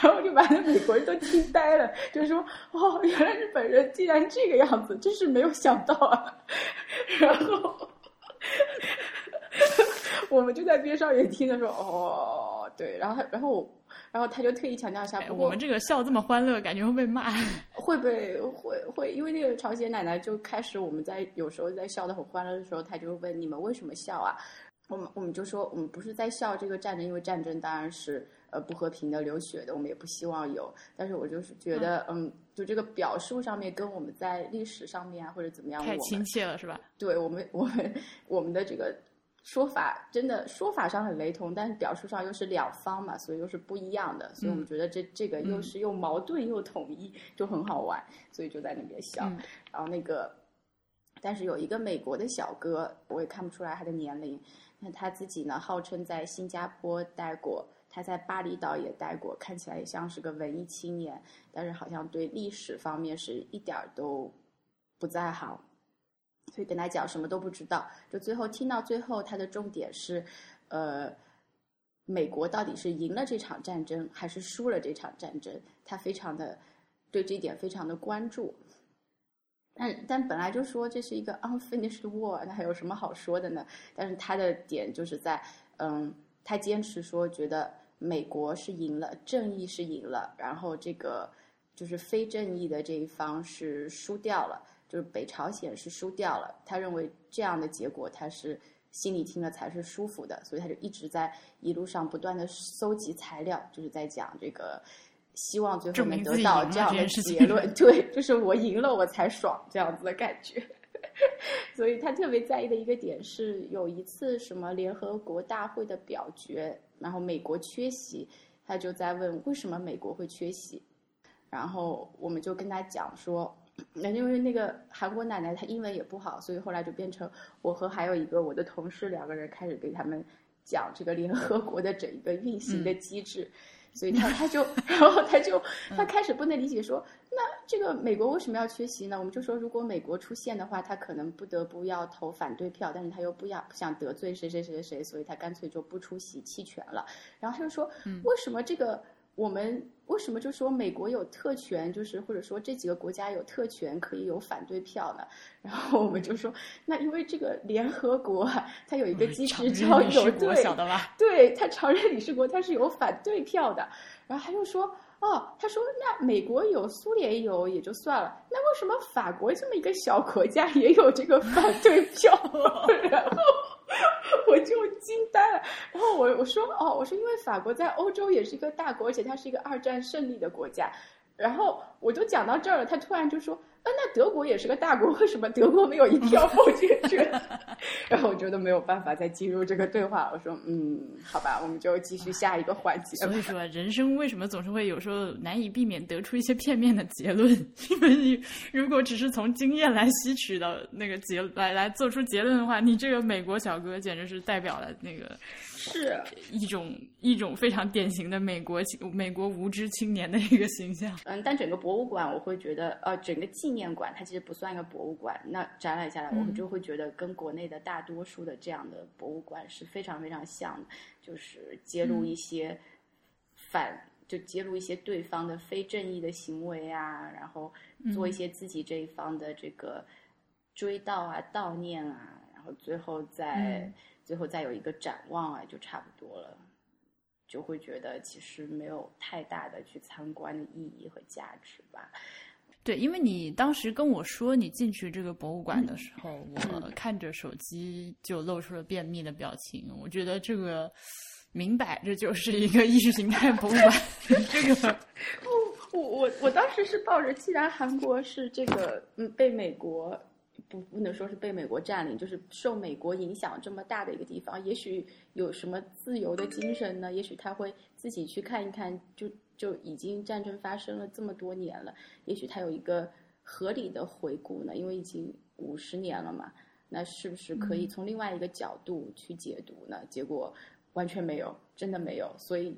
[0.00, 2.38] 然后就把那美国人都惊呆了，就说
[2.72, 6.32] ：“哦，原来日本人竟然这个样子，真是没有想到啊。
[7.18, 7.90] ”然后。
[10.30, 13.70] 我们就在边上也听着说哦，对，然后他，然后，
[14.10, 17.30] 然后他就特意强调一下，我们这个笑这么欢乐，感觉会被骂，
[17.72, 24.36] 会被会会，因为那个朝鲜奶奶就开始我们在有时候在笑的很欢乐的时候，他就问你们为什么笑啊？
[24.88, 30.72] 我们我们就说我们不是在笑这个战争，因为战争当然是呃不和平的、流血的，我们也不希望有。
[30.96, 36.80] 但是我就是觉得，嗯，就这个表述上面跟我们在历史上面啊或者怎么样，太亲切了，是吧？
[36.98, 37.94] 对我们我们
[38.28, 38.94] 我们的这个。
[39.46, 49.22] 说法真的说法上很雷同，但是表述上又是两方嘛，所以又是不一样的，所以我们觉得这这个又是又矛盾又统一，就很好玩，所以就在那边笑。
[49.70, 50.34] 然后那个，
[51.20, 54.42] 但是有一个美国的小哥，我也看不出来他的年龄，
[54.80, 64.34] 那他自己呢，号称在新加坡待过，他在巴厘岛也待过，看起来也像是个文艺青年，但是好像对历史方面是一点儿都
[64.98, 65.56] 不在行。
[66.54, 70.24] 所以跟他讲什么都不知道，就最后听到最后，他的重点是，
[70.68, 71.12] 呃，
[72.06, 75.60] 美国到底是赢了这场战争还是输了这场战争？
[75.84, 76.58] 他非常的
[77.10, 78.54] 对这一点非常的关注。
[79.74, 83.66] 但但本来就说这是一个 unfinished war，那还有什么好说的呢？
[83.94, 85.42] 但是他的点就是在，
[85.76, 91.30] 嗯，他坚持说觉得美国是赢了，正义是赢了，然后这个
[91.74, 94.62] 就是非正义的这一方是输掉了。
[94.88, 98.60] 就是北朝鲜是输掉了，他认为这样的结果他是
[98.92, 104.80] 心里听了才是舒服的，所以他就一直在一路上不断的搜集材料，就是在讲这个，
[105.34, 107.68] 希望最后能得到这样的结论。
[107.74, 110.62] 对，就是我赢了我才爽这样子的感觉。
[111.76, 118.26] 所以他特别在意的一个点是，有一次什么联合国大会的表决，然后美国缺席，
[118.64, 120.82] 他就在问为什么美国会缺席，
[121.50, 123.54] 然后我们就跟他讲说，
[123.92, 127.30] 那因为那个韩国奶奶她英文也不好，所以后来就变成
[127.62, 130.24] 我和还有一个我的同事两个人开始给他们
[130.64, 133.50] 讲这个联合国的整一个运行的机制。
[133.94, 135.58] 所以他他就，然后他就
[135.96, 139.18] 他开始不能理解说，那这个美国为什么要缺席呢？
[139.18, 147.06] 我们就说，如果美国出现的话，他可能不得不要投反对票，但是他又不要不想得罪谁谁谁谁谁，所以他干脆就不出席弃权了。
[147.40, 147.90] 然后他就说，
[148.24, 149.02] 为什么这个？
[149.36, 155.24] 我们为什么就说美国有特权，就是或者说这几个国家有特权可以有反对票呢？
[155.60, 156.52] 然后我们就说，
[156.86, 158.50] 那因为这个联合国
[158.88, 160.62] 它有一个机制叫有对，
[161.18, 163.86] 对，它常任理事国它是有反对票的。
[164.26, 164.84] 然后他又说，
[165.20, 172.32] 哦，他说那美国有，苏联有也就算了，那为什么法国这么一个小国家也有这个反对票？
[173.10, 173.36] 然后。
[174.48, 175.62] 我就惊呆了，
[175.92, 180.90] 然后我我说哦，我说因为法国在欧洲也是一个大国，而且它是一个二战胜利的国家，
[181.36, 183.58] 然后我就讲到这儿了，他突然就说。
[183.96, 187.30] 那德国也是个大国，为什么德国没有一票否决权？
[188.08, 190.30] 然后我觉得没有办法再进入这个对话。
[190.32, 193.16] 我说，嗯，好吧，我们就继续下一个环节。
[193.26, 197.50] 所以说，人生为什么总是会有时候难以避免得出一些片面的结论？
[197.90, 205.36] 因为你如果只是从经验来吸取的那个结来来做出结论的话，你这个美国小哥简直是代表了那个。
[205.90, 211.18] 是一种一种非常典型的美国美国无知青年的一个形象。
[211.24, 215.40] 嗯，但整个博物馆我会觉得，呃，整个纪念馆它其实不算一个博物馆。
[215.44, 220.86] 那展览下来，我们就会觉得跟国内的大多数的这样的博物馆是非常非常像的，
[221.22, 222.78] 就是揭露一些
[223.54, 227.72] 反，就揭露一些对方的非正义的行为啊，然后
[228.12, 230.04] 做一些自己这一方的这个
[230.74, 233.92] 追悼啊、悼念啊，然后最后再。
[234.26, 236.58] 最后再有一个展望啊，就差不多了，
[237.46, 242.10] 就会觉得其实没有太大的去参观的意义和价值吧。
[242.82, 249.88] 对，因为你当时跟我说你进去这个博物馆的时候，我看着手机就露出了便秘的表情。
[250.00, 250.92] 我觉得这个
[251.52, 253.92] 明摆着就是一个意识形态博物馆。
[254.50, 254.98] 这个，
[255.94, 260.20] 我我我当时是抱着，既然韩国是这个嗯被美国。
[260.68, 267.12] 不不能说是被美国占领，就是受美国影响这么大的一个地方，也许有什么自由的精神呢？
[267.12, 273.10] 也许他会自己去看一看，就就已经战争发生了这么多年了，也许他有一个
[273.42, 274.74] 合理的回顾呢？
[274.74, 276.52] 因为已经五十年了嘛，
[276.88, 280.04] 那是不是可以从另外一个角度去解读呢？
[280.10, 280.52] 结果
[280.94, 282.76] 完全没有，真的没有，所以。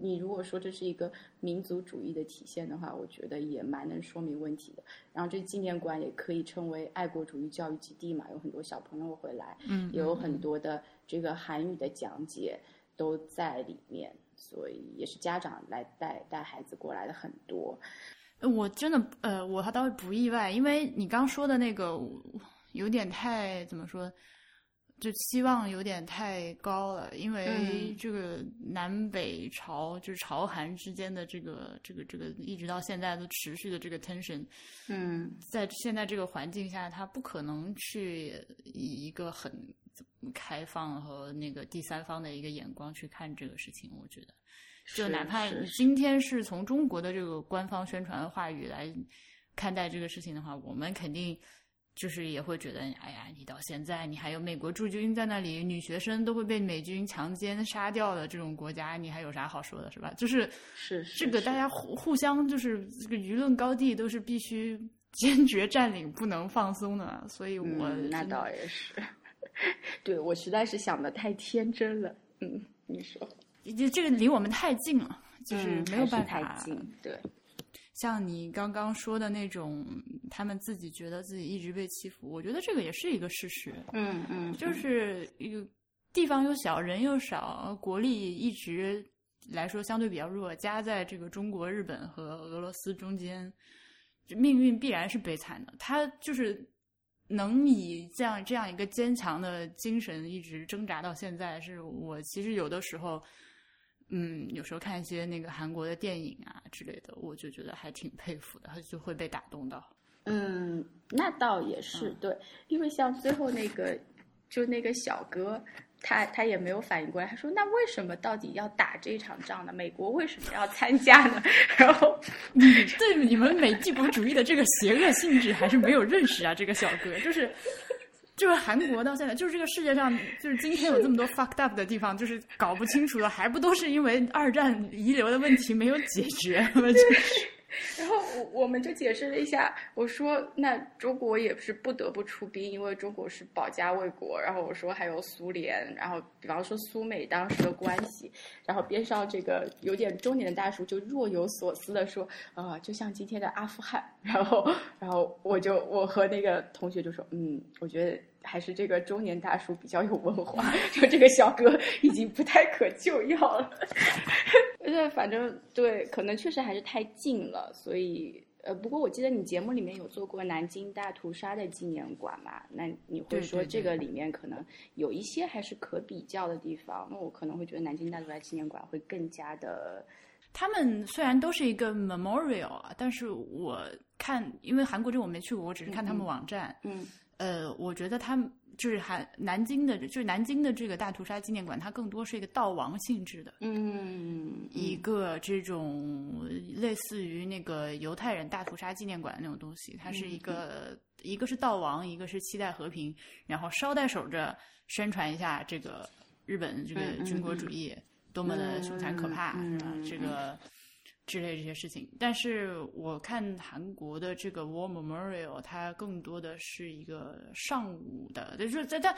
[0.00, 1.10] 你如果说这是一个
[1.40, 4.82] 民族主义的体现的话，我觉得也蛮能说明问题的。
[5.12, 12.58] 然后这纪念馆也可以称为爱国主义教育基地嘛，有很多小朋友会来，嗯，也有很多的这个韩语的讲解
[12.96, 17.78] 都在里面，所以也是家长来带带孩子过来的很多。
[18.40, 22.00] 我真的呃，我还倒是不意外，因为你刚说的那个
[22.72, 24.10] 有点太怎么说？
[25.00, 34.44] 就期望有点太高了，因为这个南北朝就是朝韩之间的这个这个这个一直到现在都持续的这个 tension，
[34.88, 39.50] 嗯，在现在这个环境下，他不可能去以一个很
[40.34, 43.90] 开放和那个第三方的一个眼光去看这个事情。
[43.98, 44.34] 我觉得，
[44.94, 48.94] 就哪怕今天是从中国的这个官方宣传话语来
[49.56, 51.40] 看待这个事情的话，我们肯定。
[52.00, 60.10] 就是也会觉得，哎呀，你到现在你还有美国驻军在那里，女学生都会被美军强奸杀掉的这种国家，你还有啥好说的，是吧？
[60.16, 64.80] 就是是这个大家互互相就是这个舆论高地都是必须
[65.12, 67.22] 坚决占领，不能放松的。
[67.28, 68.94] 所以我那倒也是，
[70.02, 72.14] 对我实在是想的太天真了。
[72.40, 73.28] 嗯，你说，
[73.76, 76.40] 这这个离我们太近了，就是没有办法。
[76.42, 77.18] 太近，对。
[78.00, 79.86] 像你刚刚说的那种，
[80.30, 83.74] 他们自己觉得自己一直被欺负，我觉得这个也是一个事实。
[83.92, 85.62] 嗯嗯，就是一个
[86.10, 89.04] 地方又小，人又少，国力一直
[89.50, 93.52] 来说相对比较弱，夹在这个中国、日本和俄罗斯中间，
[94.28, 95.74] 命运必然是悲惨的。
[95.78, 96.66] 他就是
[97.28, 103.22] 能以这样这样一个坚强的精神一直挣扎到现在，是我其实有的时候。
[104.10, 109.88] 嗯，有时候看一些那个韩国的电影啊之类的，我就觉得还挺佩服的，他就会被打动到。
[110.24, 112.36] 嗯，那倒也是对，
[112.68, 113.98] 因为像最后那个，
[114.48, 115.62] 就那个小哥，
[116.02, 119.72] 他他也没有反应过来，他说：“那为什么到底要打这场仗呢？
[119.72, 121.42] 美国为什么要参加呢？”
[121.78, 122.20] 然后，
[122.52, 122.64] 你
[122.98, 127.50] 对你们美帝国主义的这个邪恶性质还是没有认识啊，这个小哥就是。
[128.40, 130.10] 就是韩国到现在，就是这个世界上，
[130.42, 136.80] 就是今天有这么多 fucked up 的地方，就是搞不清楚的，还不都是因为二战遗留的问题没有解决吗？
[136.90, 137.06] 就是
[137.98, 144.40] 然后我我们就解释了一下，我说那中国也是不得不出兵，因为中国是保家卫国。
[144.40, 148.30] 然后我说还有苏联，然后比方说苏美当时的关系。
[148.66, 154.04] 然后边上这个有点中年的大叔就若有所思的说，呃，就像今天的阿富汗。
[154.22, 163.70] 然后然后我就我和那个同学就说，嗯，我觉得还是这个中年大叔比较有文化， 就这个小哥已经不太可救药了。
[164.92, 172.62] 呃，反正对，可能确实还是太近了，所以呃，不过我记得你节目里面有做过南京大屠杀的纪念馆嘛？
[172.70, 174.64] 那你会对对对说这个里面可能
[174.96, 180.04] 有一些还是可比较的地方，那我可能会觉得南京大屠杀纪念馆会更加的，
[180.52, 183.80] 他们虽然都是一个 memorial 啊，但是我
[184.18, 187.06] 看，因为韩国这我没去过，我只是看他们网站，嗯
[187.38, 193.52] 呃，我觉得他们就是还南京的，就是南京的这个大屠杀纪念馆，它更多是一个悼亡性质的。
[193.60, 203.14] 嗯一个这种类似于那个犹太人大屠杀纪念馆的那种东西，它是一个、一个是悼亡，一个是期待和平，
[203.46, 204.56] 然后捎带手着
[204.88, 206.08] 宣传一下这个
[206.46, 207.94] 日本这个军国主义
[208.32, 209.54] 多么的凶残可怕？
[210.08, 210.58] 这个。
[211.30, 219.14] 之类这些事情，但是我看韩国的这个 War Memorial，它更多的是一个上午的，就是在它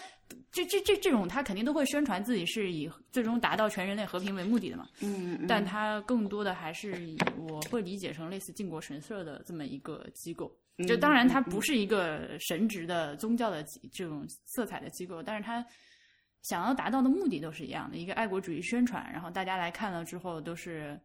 [0.50, 4.86] 这这这这种，它肯定都会宣传自己是以最终达到全人类和平为目的的嘛。
[5.00, 10.54] 嗯嗯，但它更多的还是以我会理解成类似靖国神社的这么一个机构。
[10.78, 15.64] 嗯就当然它不是一个神职的宗教的这种色彩的机构，但是它
[16.40, 20.98] 想要达到的目的都是一样的，一个爱国主义宣传，然后大家来看了之后都是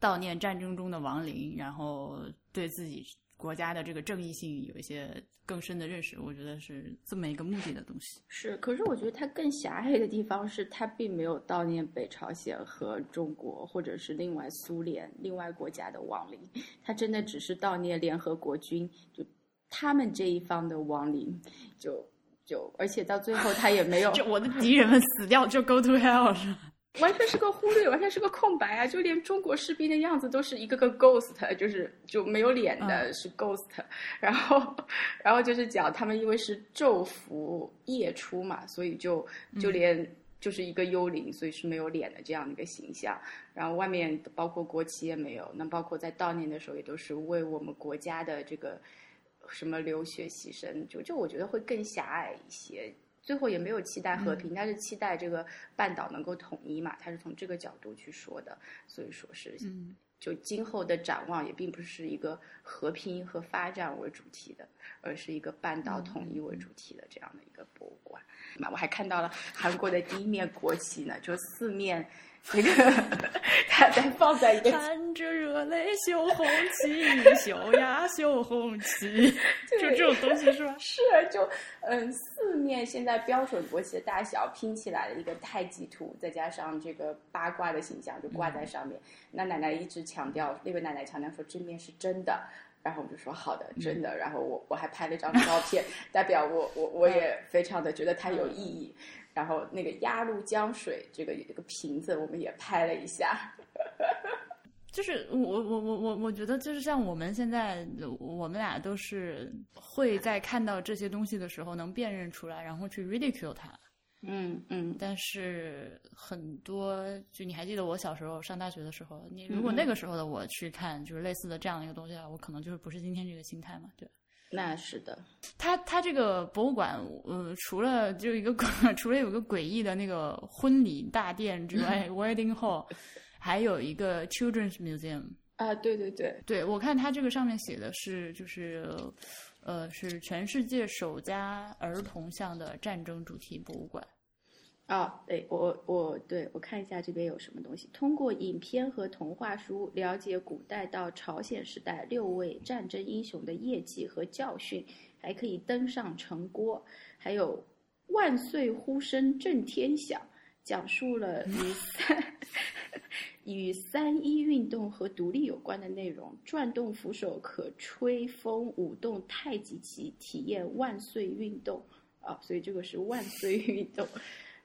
[0.00, 2.20] 悼念战争中的亡灵，然后
[2.52, 3.04] 对自己
[3.36, 5.10] 国家的这个正义性有一些
[5.46, 6.18] 更深的认识。
[6.20, 8.20] 我觉得是这么一个目的的东西。
[8.28, 16.38] 是，可是我觉得它更狭隘的地方是，它并没有悼念北朝鲜和中国，或者是另外苏联、另外国家的亡灵，
[16.82, 19.24] 它真的只是悼念联合国军，就
[19.70, 21.40] 他们这一方的亡灵，
[21.78, 22.08] 就
[22.44, 26.67] 就，而且到最后他也没有， 就我的敌人们死掉就 go to hell 是吧？
[27.00, 28.86] 完全是个忽略，完全是个空白啊！
[28.86, 33.66] 就连中国士兵的样子都是一个个 ghost，就是就没有脸的是 ghost，、
[34.18, 34.74] 然后
[35.22, 39.24] 然后就是讲他们因为是昼伏夜出嘛，所以就
[39.60, 40.04] 就连
[40.40, 43.16] 就是一个幽灵，所以是没有脸的这样的一个形象。
[43.54, 48.80] 然后外面包括国旗也没有，那包括在悼念的时候也都是为我们国家的这个
[49.48, 52.92] 什么流血牺牲，就就我觉得会更狭隘一些。
[53.28, 55.44] 最后也没有期待和平，他是期待这个
[55.76, 59.94] 半岛能够统一嘛，他是从这个角度去说的，所以说是，嗯。
[60.18, 64.66] 就今后的展望也并不是一个和平和发展为主题的，
[65.02, 68.20] 而是一个半岛统一为主题的这样的一个博物馆。
[68.56, 72.08] 那我还看到了韩国的第一面国旗呢，就四面
[72.44, 72.70] 这个
[73.68, 76.46] 它在放在一个看着热泪绣红
[76.82, 79.30] 旗，绣呀绣红旗，
[79.70, 80.74] 就这种东西是吧？
[80.78, 81.46] 是，就
[81.82, 88.98] 嗯，四面现在标准国旗的大小拼起来的一个太极图，再加上这个八卦的形象就挂在上面。
[89.30, 92.40] 那奶奶一直强调，那位奶奶强调说这面是真的，
[92.82, 94.16] 然后我就说好的，真的。
[94.16, 98.94] 然后我我还拍了一张照片， 代表我我我也非常的觉得它有意义。
[99.38, 103.54] 然后那个鸭绿江水这个这个瓶子，我们也拍了一下。
[104.90, 107.86] 就是我我我我我觉得就是像我们现在，
[108.18, 113.72] 我们俩都是会在看到这些东西的时候能辨认出来，然后去 ridicule 它。
[114.22, 124.10] 嗯嗯但是很多，就你还记得我小时候上大学的时候，你如果那个时候的我去看，就是类似的这样的一个东西啊，我可能就是不是今天这个心态嘛，对。
[124.50, 125.18] 那是的，
[125.58, 128.54] 它它这个博物馆，呃，除了就一个
[128.96, 132.86] 除了有个诡异的那个婚礼大殿之外， wedding hall，
[133.38, 135.24] 还有一个 children's museum。
[135.56, 138.88] 啊，对对对，对我看它这个上面写的是，就是
[139.60, 144.02] 呃，是全世界首家儿童向的战争主题博物馆。
[144.88, 147.90] 啊，对我我对我看一下这边有什么东西。
[147.92, 154.82] 通过影片和童话书了解古代到朝鲜时代六位战争英雄的业绩和教训，
[155.18, 156.82] 还可以登上城郭，
[157.18, 157.62] 还有
[158.06, 160.18] 万岁呼声震天响，
[160.64, 162.24] 讲述了与三
[163.44, 166.34] 与三一运动和独立有关的内容。
[166.46, 171.84] 转动扶手可吹风，舞动太极旗，体验万岁运动
[172.20, 172.40] 啊！
[172.40, 174.08] 所以这个是万岁运动。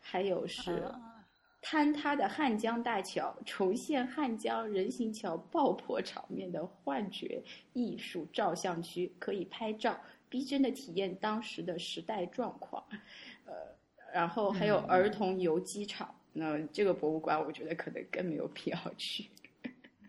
[0.05, 1.25] 还有是啊
[1.61, 7.41] 坍塌的汉江大桥，重现汉江人行桥爆破场面的幻觉
[7.71, 9.97] 艺术照相区，可以拍照
[10.27, 12.83] 逼真的体验当时的时代状况。
[13.45, 13.53] 呃，
[14.13, 19.29] 然后还有儿童游机场，那这个博物馆我觉得可能更没有必要去。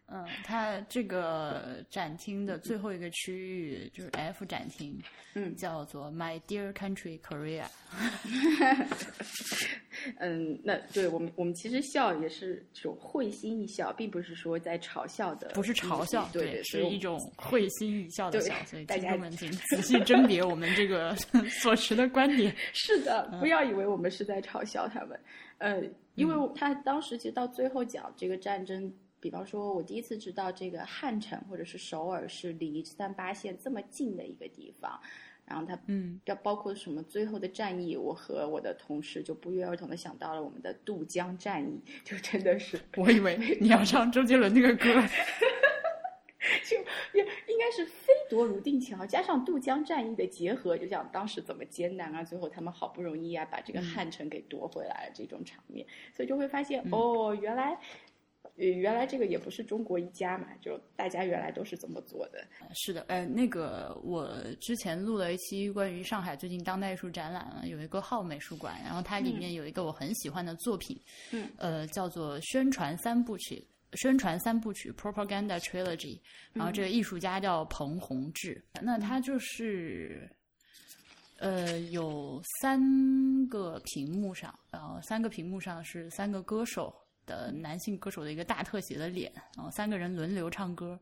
[0.06, 5.00] 嗯，它这个展厅的最后一个区域就是 F 展厅，
[5.34, 7.64] 嗯，叫做 My Dear Country Korea。
[10.20, 18.54] 嗯，那对我们我们其实笑也是这种会心一笑，并不是说在嘲笑的，不是嘲笑，对，是一种会心一笑的笑。
[18.66, 21.16] 所以大家们请仔细甄别我们这个
[21.62, 22.54] 所持的观点。
[22.74, 25.18] 是的，不要以为我们是在嘲笑他们。
[25.56, 25.82] 呃，
[26.14, 28.92] 因为他当时其实到最后讲这个战争。
[29.24, 35.00] 比方说，我第一次知道这个汉城或者是首尔是离三八线这么近的一个地方，
[35.46, 44.84] 然后它嗯，要包括什么最后的战役，我和我的同事就不约而同的想到了我们的渡江战役，就真的是， 我以为你要唱周杰伦那个歌，
[46.68, 46.76] 就
[47.18, 57.78] 也应该是飞夺泸定桥，加上渡江战役的结合，就讲当时怎么艰难啊，最后他们好不容易啊把这个汉城给夺回来了这种场面，所以就会发现哦，原来。
[58.56, 62.46] 呃，原来这个也不是中国一家嘛，就大家原来都是这么做的。
[62.72, 70.96] 是的，呃，那个我之前录了一期关于上海最近当代艺术展览，有一个浩美术馆，然后它里面有一个我很喜欢的作品，
[71.32, 76.20] 嗯，呃，叫做宣传三部曲，宣传三部曲 （Propaganda Trilogy），
[76.52, 80.30] 然后这个艺术家叫彭宏志，那他就是，
[81.38, 82.80] 呃，有三
[83.48, 86.94] 个屏幕上，然后三个屏幕上是三个歌手。
[87.26, 90.98] 的男性歌手的一个大特写的脸，然后三个人轮流唱歌，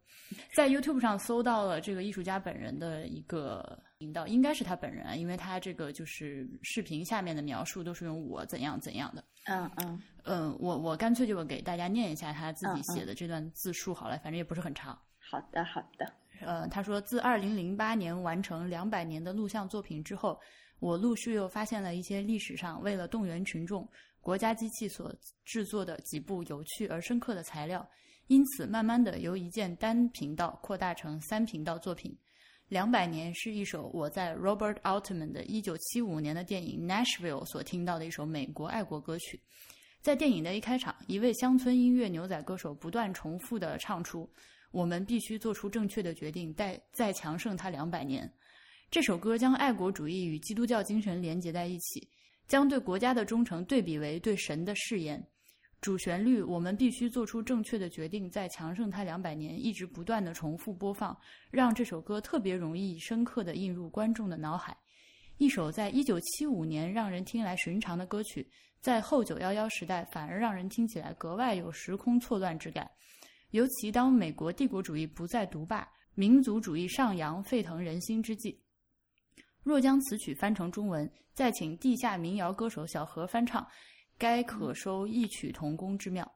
[0.55, 9.25] 在 YouTube 上搜到了这个艺术家本人的一个频道，应该是他本人，因为他这个就是视频下面的描述都是用我怎样怎样的。
[9.45, 14.97] 嗯嗯嗯，我我干脆就给大家念一下他自己写的这段自述好了，反正也不是很长。
[15.19, 16.13] 好的好的。
[16.41, 20.41] 呃，他说自二零零八年完成两百年的录像作品之后，
[20.83, 23.89] 我陆续又发现了一些历史上为了动员群众。
[24.21, 25.15] 国家机器所
[25.45, 27.89] 制作的几部有趣而深刻的材料，
[28.27, 32.17] 因此慢慢的由一件单频道扩大成三频道作品。
[32.67, 39.41] 两百年是一首我在 Robert Altman 的一九七五年的电影 Nashville 所听到的一首美国爱国歌曲。
[40.01, 44.29] 在电影的一开场，一位乡村音乐牛仔歌手不断重复的唱出
[44.73, 48.29] ：“我们必须做出正确的决定，再再强盛他两百年。”
[48.93, 52.07] 这首歌将爱国主义与基督教精神连接在一起。
[52.47, 55.27] 将对国家的忠诚对比为对神的誓言。
[55.81, 61.17] 主旋律，我们必须做出正确的决定，在强盛它两百年一直不断的重复播放，
[61.51, 64.77] 让这首歌特别容易深刻的印入观众的脑海。
[65.39, 68.47] 一首在一九七五年让人听来寻常的歌曲，
[68.79, 72.87] 在后九幺幺时代反而让人听起来格外有时空错乱之感。
[73.53, 78.62] 尤其当美国帝国主义不再独霸，民族主义上扬，沸腾人心之际。
[79.63, 83.67] 若将此曲翻成中文，再请地下民谣歌手小何翻唱，
[84.19, 86.31] 该可收异曲同工之妙。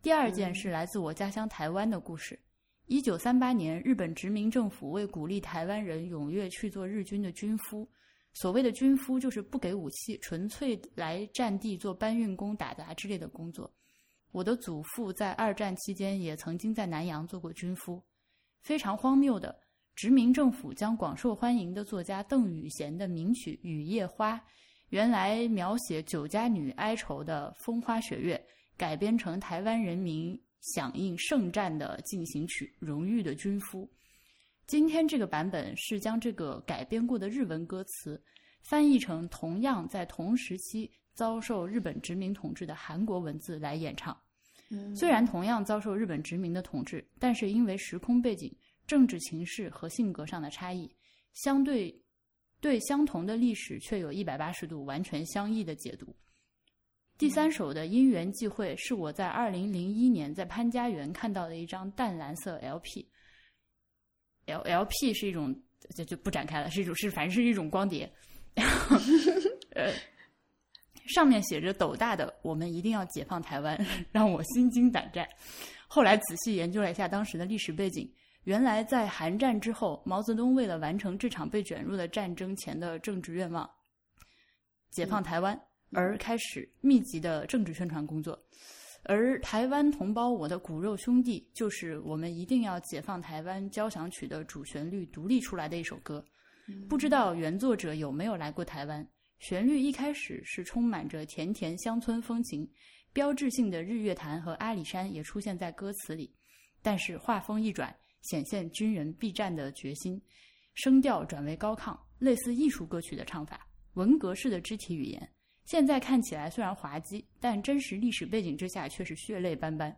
[0.00, 2.38] 第二件是来自我家乡台湾的故事。
[2.86, 7.88] 一九三八年，日本殖民政府为鼓励台湾人踊跃去做日军的军夫，
[8.34, 13.72] 所谓的军夫就是不给武器，纯粹来战地做搬运工、打杂之类的工作。
[14.32, 18.02] 我的祖父在二战期间也曾经在南洋做过军夫，
[18.60, 19.63] 非常荒谬的。
[19.94, 24.36] 殖民政府将广受欢迎的作家邓雨贤的名曲《雨夜花》，
[24.88, 28.44] 原来描写酒家女哀愁的风花雪月，
[28.76, 33.86] 改编成台湾人民响应圣战的进行曲《荣誉的军夫》。
[34.66, 38.20] 今天这个版本是将这个改编过的日文歌词
[38.62, 44.16] 翻译成同样在同时期遭受日本殖民统治的韩国文字来演唱。
[44.96, 48.52] 虽然同样遭受日本殖民的统治，但是因为时空背景。
[48.86, 50.90] 政治情势和性格上的差异，
[51.32, 51.94] 相对
[52.60, 56.14] 对相同的历史却有一百八十度完全相异的解读。
[57.16, 65.54] 第三首的因缘际会是我在二零零一年在潘家园看到的一张淡蓝色 LP，L LP 是一种
[65.96, 68.12] 就就不展开了，是一种是反正是一种光碟，
[69.74, 69.92] 呃，
[71.06, 73.78] 上面写着斗大的“我们一定要解放台湾”，
[74.10, 75.26] 让我心惊胆战。
[75.86, 78.12] 后来仔细研究了一下当时的历史背景。
[78.44, 83.68] 原来在韩战之后，毛泽东为了完成这场被卷入的战争前的政治愿望——
[84.90, 85.58] 解放台湾，
[85.92, 88.38] 而开始密集的政治宣传工作。
[89.04, 96.24] 而《台湾同胞，我的骨肉兄弟》就是我们一定要解放台湾交响曲的主旋律独立出来的一首歌。
[96.88, 99.06] 不知道原作者有没有来过台湾？
[99.38, 102.66] 旋律一开始是充满着甜甜乡村风情，
[103.12, 106.34] 标志性的日月潭和阿里山也出现在歌词里。
[106.82, 107.94] 但是画风一转。
[108.24, 110.20] 显现军人避战的决心，
[110.74, 115.26] 声调转为高亢，类似艺术歌曲的唱法，文革式的肢体语言。
[115.64, 119.96] 现在看起来虽然滑稽，但真实历史背景之下却是血泪斑斑。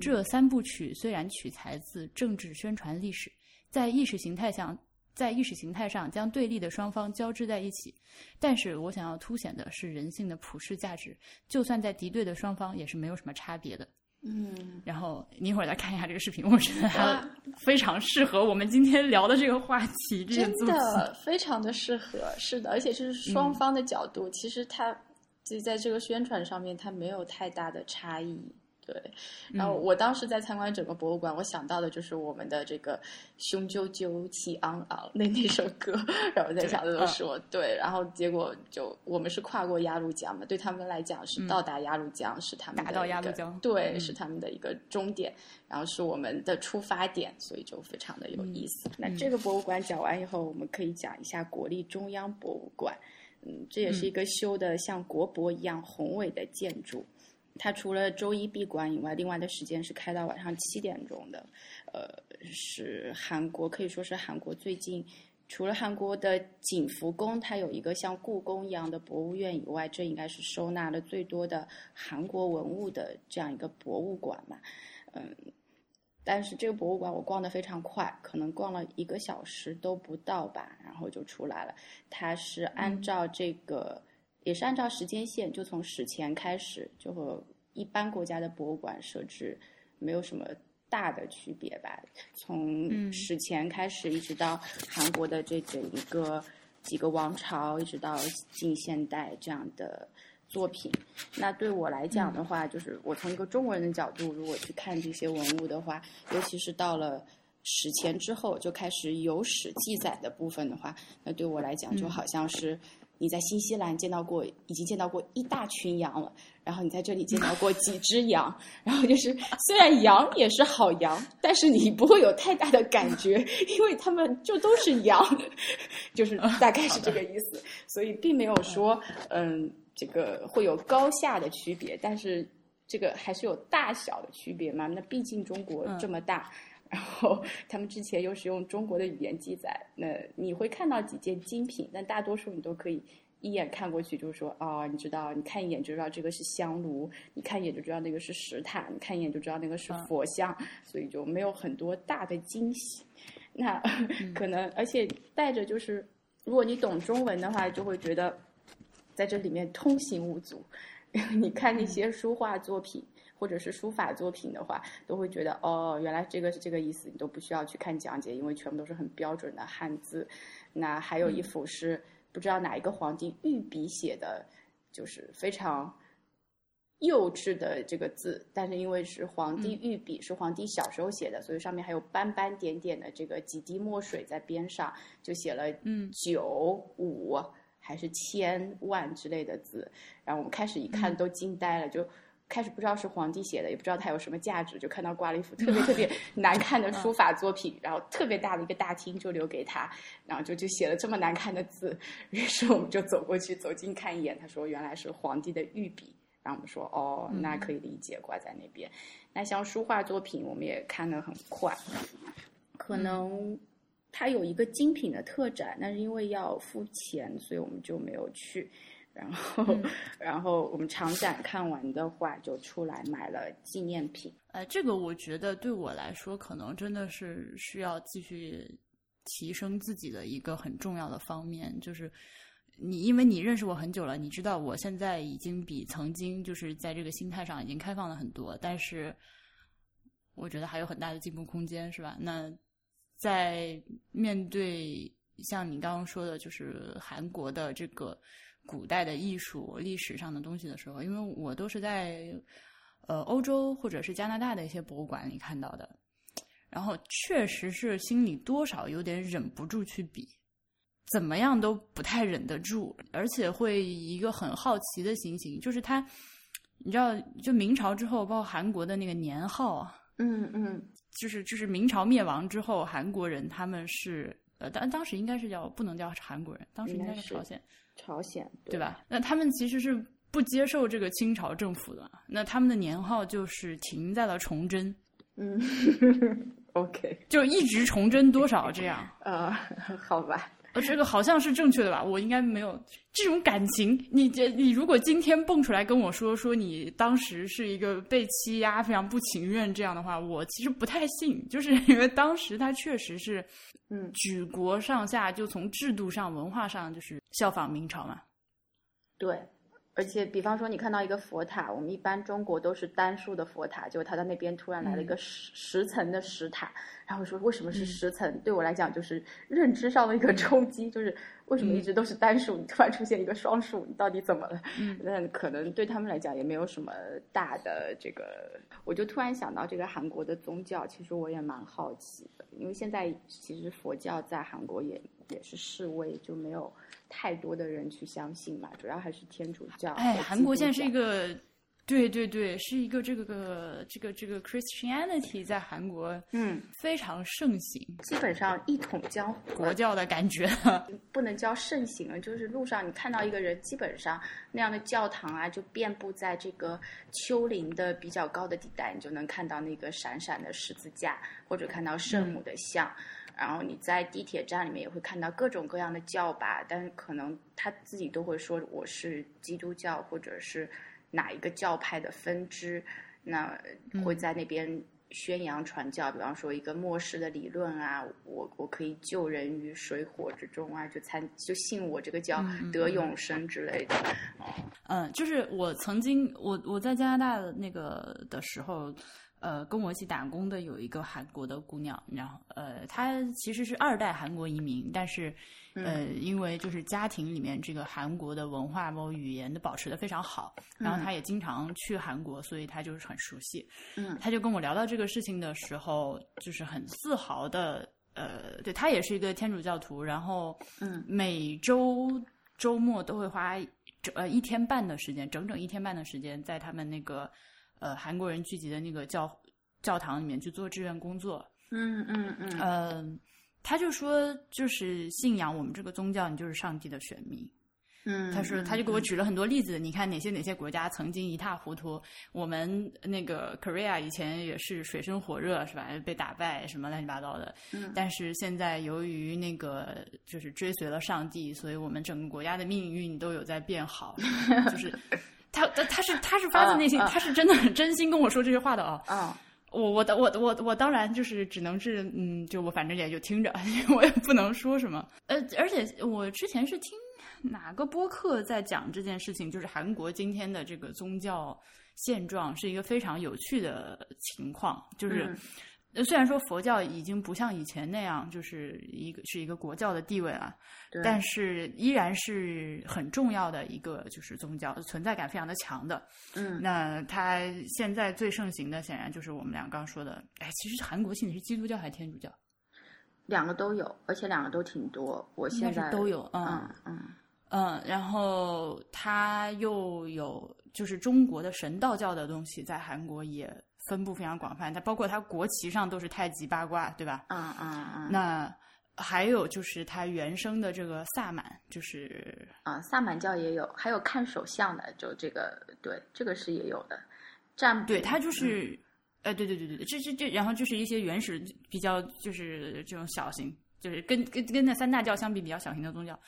[0.00, 3.32] 这三部曲虽然取材自政治宣传历史，
[3.70, 4.78] 在意识形态上，
[5.14, 7.94] 在意识形态上将对立的双方交织在一起，
[8.38, 11.16] 但是我想要凸显的是人性的普世价值，
[11.48, 13.88] 就算在敌对的双方也是没有什么差别的。
[14.30, 17.18] 嗯，然后你一会儿再看一下这个视频，我觉得它
[17.56, 20.24] 非常适合我们今天聊的这个话题。
[20.26, 24.94] 这真的非常的适合，是的，而且这是双方的角度，其实它
[25.44, 28.54] 就在这个宣传上面，它没有太大的差异。
[28.88, 29.10] 对，
[29.52, 32.98] 然后我当时在参观整个博物馆，我想到的就是我们的这个
[33.36, 35.92] 雄赳赳气昂昂 那那首歌，
[36.34, 45.34] 然后在想的都是我对，然后结果就我们是跨过鸭绿江嘛，对他们来讲是到达鸭绿江是他们达到鸭绿江，对，是他们的一个终点，
[45.68, 48.90] 然后是我们的出发点，所以就非常的有意思。
[48.96, 52.96] 那这个博物馆讲完以后，我们可以讲一下国立中央博物馆，
[53.42, 57.04] 嗯，这也是一个修的像国博一样宏伟的建筑。
[57.58, 61.44] 它除了周一闭馆以外，另外的时间是开到晚上七点钟的。
[61.92, 62.08] 呃，
[62.50, 65.04] 是韩国可以说是韩国最近
[65.48, 74.58] 除了韩国的景福宫，它有一个像故宫一样的博物院以外，这应该是收纳了最多的韩国文物的这样一个博物馆嘛。
[75.12, 75.34] 嗯，
[76.22, 81.74] 但是这个博物馆我逛得非常快，可能逛了一个小时都不到吧，然后就出来了。
[82.08, 84.00] 它是按照这个。
[84.48, 87.44] 也是按照时间线，就从史前开始，就和
[87.74, 89.54] 一般国家的博物馆设置
[89.98, 90.46] 没有什么
[90.88, 92.02] 大的区别吧。
[92.32, 96.42] 从史前开始，一直到韩国的这整一个
[96.82, 98.16] 几个王朝，一直到
[98.50, 100.08] 近现代这样的
[100.48, 100.90] 作品。
[101.36, 106.00] 那对我来讲的话，就是我从一个中国人的角度，如果去看这些文物的话，
[106.32, 107.22] 尤其是到了
[107.64, 112.80] 史前之后就开始有史记载的部分的话，那对我来讲就好像是。
[113.18, 116.32] 你在新西兰见到过，已经见到过一大群羊了。
[116.64, 118.54] 然后你在这里见到过几只羊，
[118.84, 119.34] 然后就是
[119.66, 123.38] 虽然羊也是好羊，但是你不会有太大的感觉，
[123.76, 125.24] 因为他们就都是羊，
[126.14, 127.62] 就是大概是这个意思。
[127.86, 129.00] 所以并没有说，
[129.30, 132.46] 嗯，这个会有高下的区别，但是
[132.86, 134.86] 这个还是有大小的区别嘛。
[134.86, 136.50] 那毕竟中国这么大。
[136.88, 143.02] 然后他们之前又是用中国的语言记载，那你会看到几件精品，但大多数你都可以
[143.40, 153.04] 一眼看过去，就是说，哦，你知道，你看一眼就知道这个是香炉，你看一眼就知道那个是石塔，你看一眼就知道那个是佛像，所以就没有很多大的惊喜。
[153.52, 153.78] 那
[154.34, 156.06] 可能，而且带着就是，
[156.44, 158.36] 如果你懂中文的话，就会觉得
[159.14, 160.64] 在这里面通行无阻。
[161.38, 163.04] 你看那些书画作品。
[163.38, 170.26] 或者是书法作品的话，都会觉得哦，原来这个是这个意思，你都不需要去看讲解，因为全部都是很标准的汉字。
[170.72, 174.44] 那还有一幅是不知道哪一个皇帝御笔写的，
[174.90, 175.96] 就是非常
[176.98, 187.38] 幼稚的这个字，但是因为是皇帝御笔，是皇帝小时候写的，所以上面还有斑斑点点的这个几滴墨水在边上，就写了嗯九五
[187.78, 189.88] 还是千万之类的字。
[190.24, 192.04] 然后我们开始一看都惊呆了，就。
[192.48, 199.90] 开始不知道是皇帝写的，也不知道它有什么价值，就看到挂了一幅 特别特别难看的书法作品，然后特别大的一个大厅就留给他，
[200.24, 201.98] 然后就就写了这么难看的字，
[202.30, 208.90] 于是我们就走过去走近看一眼，他说原来是皇帝的御笔，然后我们说哦，那可以理解挂在那边。
[209.34, 211.76] 那像书画作品，我们也看得很快，
[212.78, 213.58] 可能
[214.10, 218.70] 它有一个精品的特展，但是因为要付钱，所以我们就没有去。
[219.18, 219.76] 然后，
[220.16, 224.32] 然后我们长展看完的话，就出来买了纪念品。
[224.52, 228.78] 呃，这个我觉得对我来说，可能真的是需要继续
[229.24, 231.76] 提升自己的一个很重要的方面。
[231.80, 232.08] 就是
[232.76, 238.56] 你，因为你认识我很久了，你知道我现在已经比曾经就是在这个心态上已经开放了很多。
[238.60, 239.12] 但是，
[240.36, 242.16] 我觉得还有很大的进步空间，是吧？
[242.20, 242.48] 那
[243.16, 248.16] 在面对像你刚刚说的，就是韩国的这个。
[248.68, 252.30] 古代的艺术、历史上的东西的时候，因为我都是在
[253.06, 255.88] 呃欧洲或者是加拿大的一些博物馆里看到的，
[256.68, 260.28] 然后确实是心里多少有点忍不住去比，
[261.10, 266.06] 怎么样都不太忍得住，而且会一个很好奇的心情，就是他，
[266.76, 270.86] 你知道，就明朝之后，包括韩国的那个年号，嗯嗯，
[271.18, 277.60] 就是就是明朝灭亡之后，韩国人他们是呃当当时应该是叫不能叫韩国人，当时应该是朝鲜。
[277.96, 279.04] 朝鲜对吧？
[279.08, 284.94] 那他们其实是不接受这个清朝政府的，那他们的年号就是停在了崇祯。
[285.36, 285.60] 嗯，
[286.74, 289.08] OK，就一直崇祯多少这样。
[289.24, 289.50] 呃，
[289.96, 290.50] 好吧。
[290.78, 292.02] 呃，这个好像是正确的吧？
[292.02, 292.78] 我应该没有
[293.12, 293.98] 这种感情。
[294.10, 301.46] 你这，你如果今天蹦出来跟我说说你当时是一个被欺压、非常不情愿这样的话，我其实不太信。
[301.48, 303.44] 就是因为当时他确实是，
[303.90, 308.20] 嗯，举国上下就从制度上、文化上就是效仿明朝嘛。
[309.18, 309.36] 对。
[309.98, 316.72] 而且，比方说，你看到一个佛塔，我们一般中国都是单数的佛塔，就他在那边突然来了一个十十层的石塔，
[317.04, 318.38] 然后说为什么是十层？
[318.44, 321.12] 对我来讲就是认知上的一个冲击，就是
[321.46, 324.62] 为什么一直都是单数，你 突然出现一个双数，你到底怎么了？
[325.02, 326.92] 那可能对他们来讲也没有什么
[327.32, 328.52] 大的这个，
[328.84, 336.72] 我就突然想到这个韩国的宗教，其实我也蛮好奇的，因为现在其实佛教在韩国也也是示威，就没有。
[337.10, 339.94] 太多的人去相信嘛，主要还是天主教。
[339.94, 341.34] 哎，韩国现在是一个，
[341.86, 350.46] 对对对，是一个这个个这个这个 Christianity 在韩国嗯非常盛行，基本上一统江湖，国教的感觉，
[351.10, 354.20] 不能叫盛行了，就是路上你看到一个人，基本上
[354.52, 356.78] 那样的教堂啊，就遍布在这个
[357.10, 361.18] 丘陵的比较高的地带，你就能看到那个闪闪的十字架，
[361.48, 362.94] 或者看到圣母的像。
[363.38, 370.68] 然后你在地铁站里面也会看到各种各样的教吧，但是可能他自己都会说我是基督教或者是
[371.12, 372.82] 哪一个教派的分支，
[373.22, 373.56] 那
[374.04, 383.94] 会在那边宣扬传教，比方说一个末世的理论啊，我我可以救人于水火之中啊，就参就信我这个教得永生之类的。
[384.88, 388.92] 嗯，就是我曾经我我在加拿大的那个的时候。
[389.40, 395.32] 呃，跟我一起打工的有一个韩国的姑娘，然后呃，她其实是二代韩国移民，但是
[395.74, 403.64] 呃，因为就是家庭里面这个韩国的文化包括语言的保持的非常好，然后她也经常去韩国，所以她就是很熟悉。
[403.96, 412.08] 嗯，她就跟我聊到这个事情的时候，就是很自豪的，呃，对她也是一个天主教徒，然后嗯，每周
[412.56, 413.56] 周末都会花
[414.02, 417.30] 整呃一天半的时间，整整一天半的时间在他们那个。
[417.80, 419.30] 呃，韩国人聚集的那个教
[419.82, 421.44] 教堂里面去做志愿工作。
[421.70, 422.58] 嗯嗯嗯。
[422.58, 423.18] 呃，
[423.62, 427.48] 他就说，就是信仰我们这个宗教，你就是上帝的选民。
[428.04, 428.32] 嗯。
[428.32, 432.00] 他说，他就给我举了很多例子，你看哪些哪些国家曾经一塌糊涂，
[432.32, 435.88] 我们那个 Korea 以前也是水深火热，是吧？
[436.04, 437.54] 被打败什么乱七八糟的。
[437.72, 437.92] 嗯。
[437.94, 444.16] 但是现在由于那个就是追随了上帝，所以我们整个国家的命运都有在变好，
[444.70, 444.98] 就是。
[445.52, 449.02] 他他他是他是发自内心，他是真的很真心跟我说这些话的啊。
[449.06, 449.38] 啊，
[449.70, 453.52] 我我我我我当然就是只能是嗯，就我反正也就听着，
[453.94, 455.06] 我也不能说什么。
[455.26, 456.92] 呃，而且我之前是听
[457.42, 461.58] 哪个播客在讲这件事情，就是韩国今天的这个宗教
[461.96, 465.36] 现状是一个非常有趣的情况，就是。
[466.04, 470.54] 虽然说佛教已经不像以前那样，就是一个是一个国教的地位了，
[471.02, 476.02] 但是依然是很重要的一个就是宗教，存在感非常的强的。
[476.34, 477.40] 嗯，那它
[477.76, 482.30] 现在最盛行的显然就是我们俩刚说的，哎，其实韩国信的是基督教还是天主教？
[483.26, 485.26] 两个都有，而且两个都挺多。
[485.34, 486.98] 我现在都有，嗯嗯
[487.50, 493.52] 嗯，然后它又有就是中国的神道教的东西，在韩国也。
[493.88, 497.24] 分布非常广泛，它包括它国旗上都是太极八卦，对吧？
[497.28, 498.08] 嗯嗯嗯。
[498.10, 498.54] 那
[498.96, 506.98] 还有就是它原生的这个萨满，就是啊，萨满教也有，还有看手相的，就这个对，这个是也有的。
[507.56, 508.78] 占对，它就是，
[509.22, 516.18] 呃，对对对对对，这这这，然后就是一些原始比较就是这种小型，就是跟跟跟那三大教相比比较小型的宗教，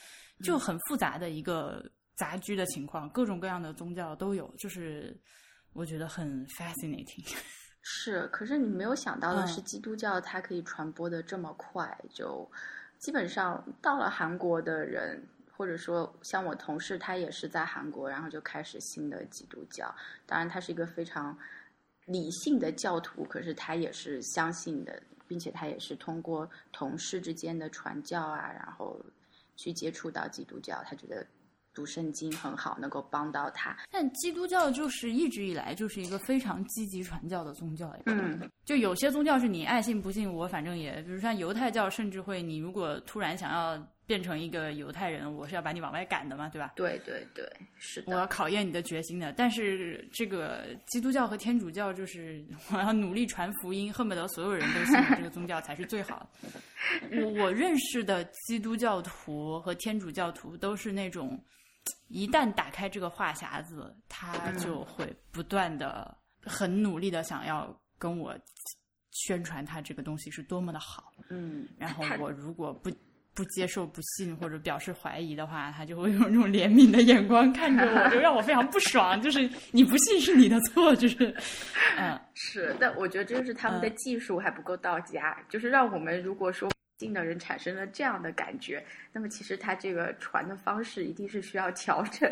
[0.42, 1.84] 就很复杂的一个
[2.16, 5.14] 杂居的情况，各种各样的宗教都有，就是。
[5.72, 7.24] 我觉得很 fascinating，
[7.80, 12.50] 是，可是你没有想到的是，基督教它可以传播的这么快，就
[12.98, 15.22] 基本上到了韩国的人，
[15.56, 19.94] 或者说像我同事，他也是在韩国，然后就开始新的基督教。
[20.26, 21.38] 当然，他是一个非常
[22.04, 29.00] 理性的教徒，可是他也是相信的，并且他也是通过同事之间的传教啊，然后
[29.56, 31.24] 去接触到基督教，他觉得。
[31.74, 33.76] 读圣经很好，能够帮到他。
[33.90, 37.94] 但基督教就是一直以来就是一个非常积极传教的宗教。
[38.06, 43.76] 嗯，就有些宗教是你爱信不信，我反正也，比如像犹太教，甚至会你如果突然想要
[44.10, 46.72] 变成一个犹太人，我是要把你往外赶的嘛，对吧？
[46.74, 48.12] 对对对，是的。
[48.12, 49.32] 我要考验你的决心的。
[49.34, 52.44] 但是这个基督教和天主教就是
[52.74, 56.48] 我要努力传福音，恨不得所有人都信这个宗教才是最好的。
[57.22, 61.40] 我我认识的基督教徒和天主教徒都是那种。
[62.08, 68.36] 一旦打开这个话匣子，他就会不断的、很努力的想要跟我
[69.12, 71.12] 宣传他这个东西是多么的好。
[71.28, 72.90] 嗯，然后我如果不
[73.34, 79.18] 不接受、不信或者表示怀疑的话，他就会用那种怜悯的眼光看着我，就让我非常不爽。
[79.22, 81.34] 就是你不信是你的错，就是
[81.96, 82.18] 嗯。
[82.34, 92.30] 是，但我觉得这就是他们的嗯技术还不够到家，就是让我们如果说信的人产生了这样的感觉，那么其实他这个传的方式一定是需要调整，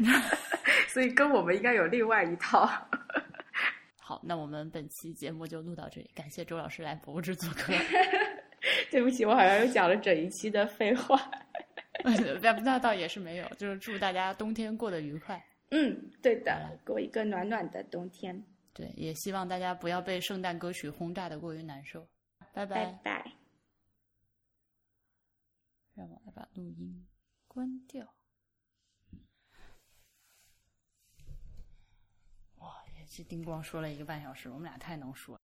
[0.88, 2.68] 所以跟我们应该有另外一套。
[3.96, 7.72] 好，那我们本期节目就录到这里，感谢周老师来博物志做客。
[8.90, 11.18] 对不起，我好像又讲了整一期的废话。
[12.42, 15.42] 那那倒也是没有，就是祝大家冬天过得愉快。
[15.70, 18.44] 嗯，对的，过一个暖暖的冬天。
[18.72, 22.06] 对，也希望大家不要被圣诞歌曲轰炸的过于难受。
[22.52, 23.32] 拜拜拜。
[25.94, 27.06] 让我来把录音
[27.46, 28.04] 关掉。
[32.56, 35.40] 哇，也是丁光说了一个半小时，我们俩太能说了。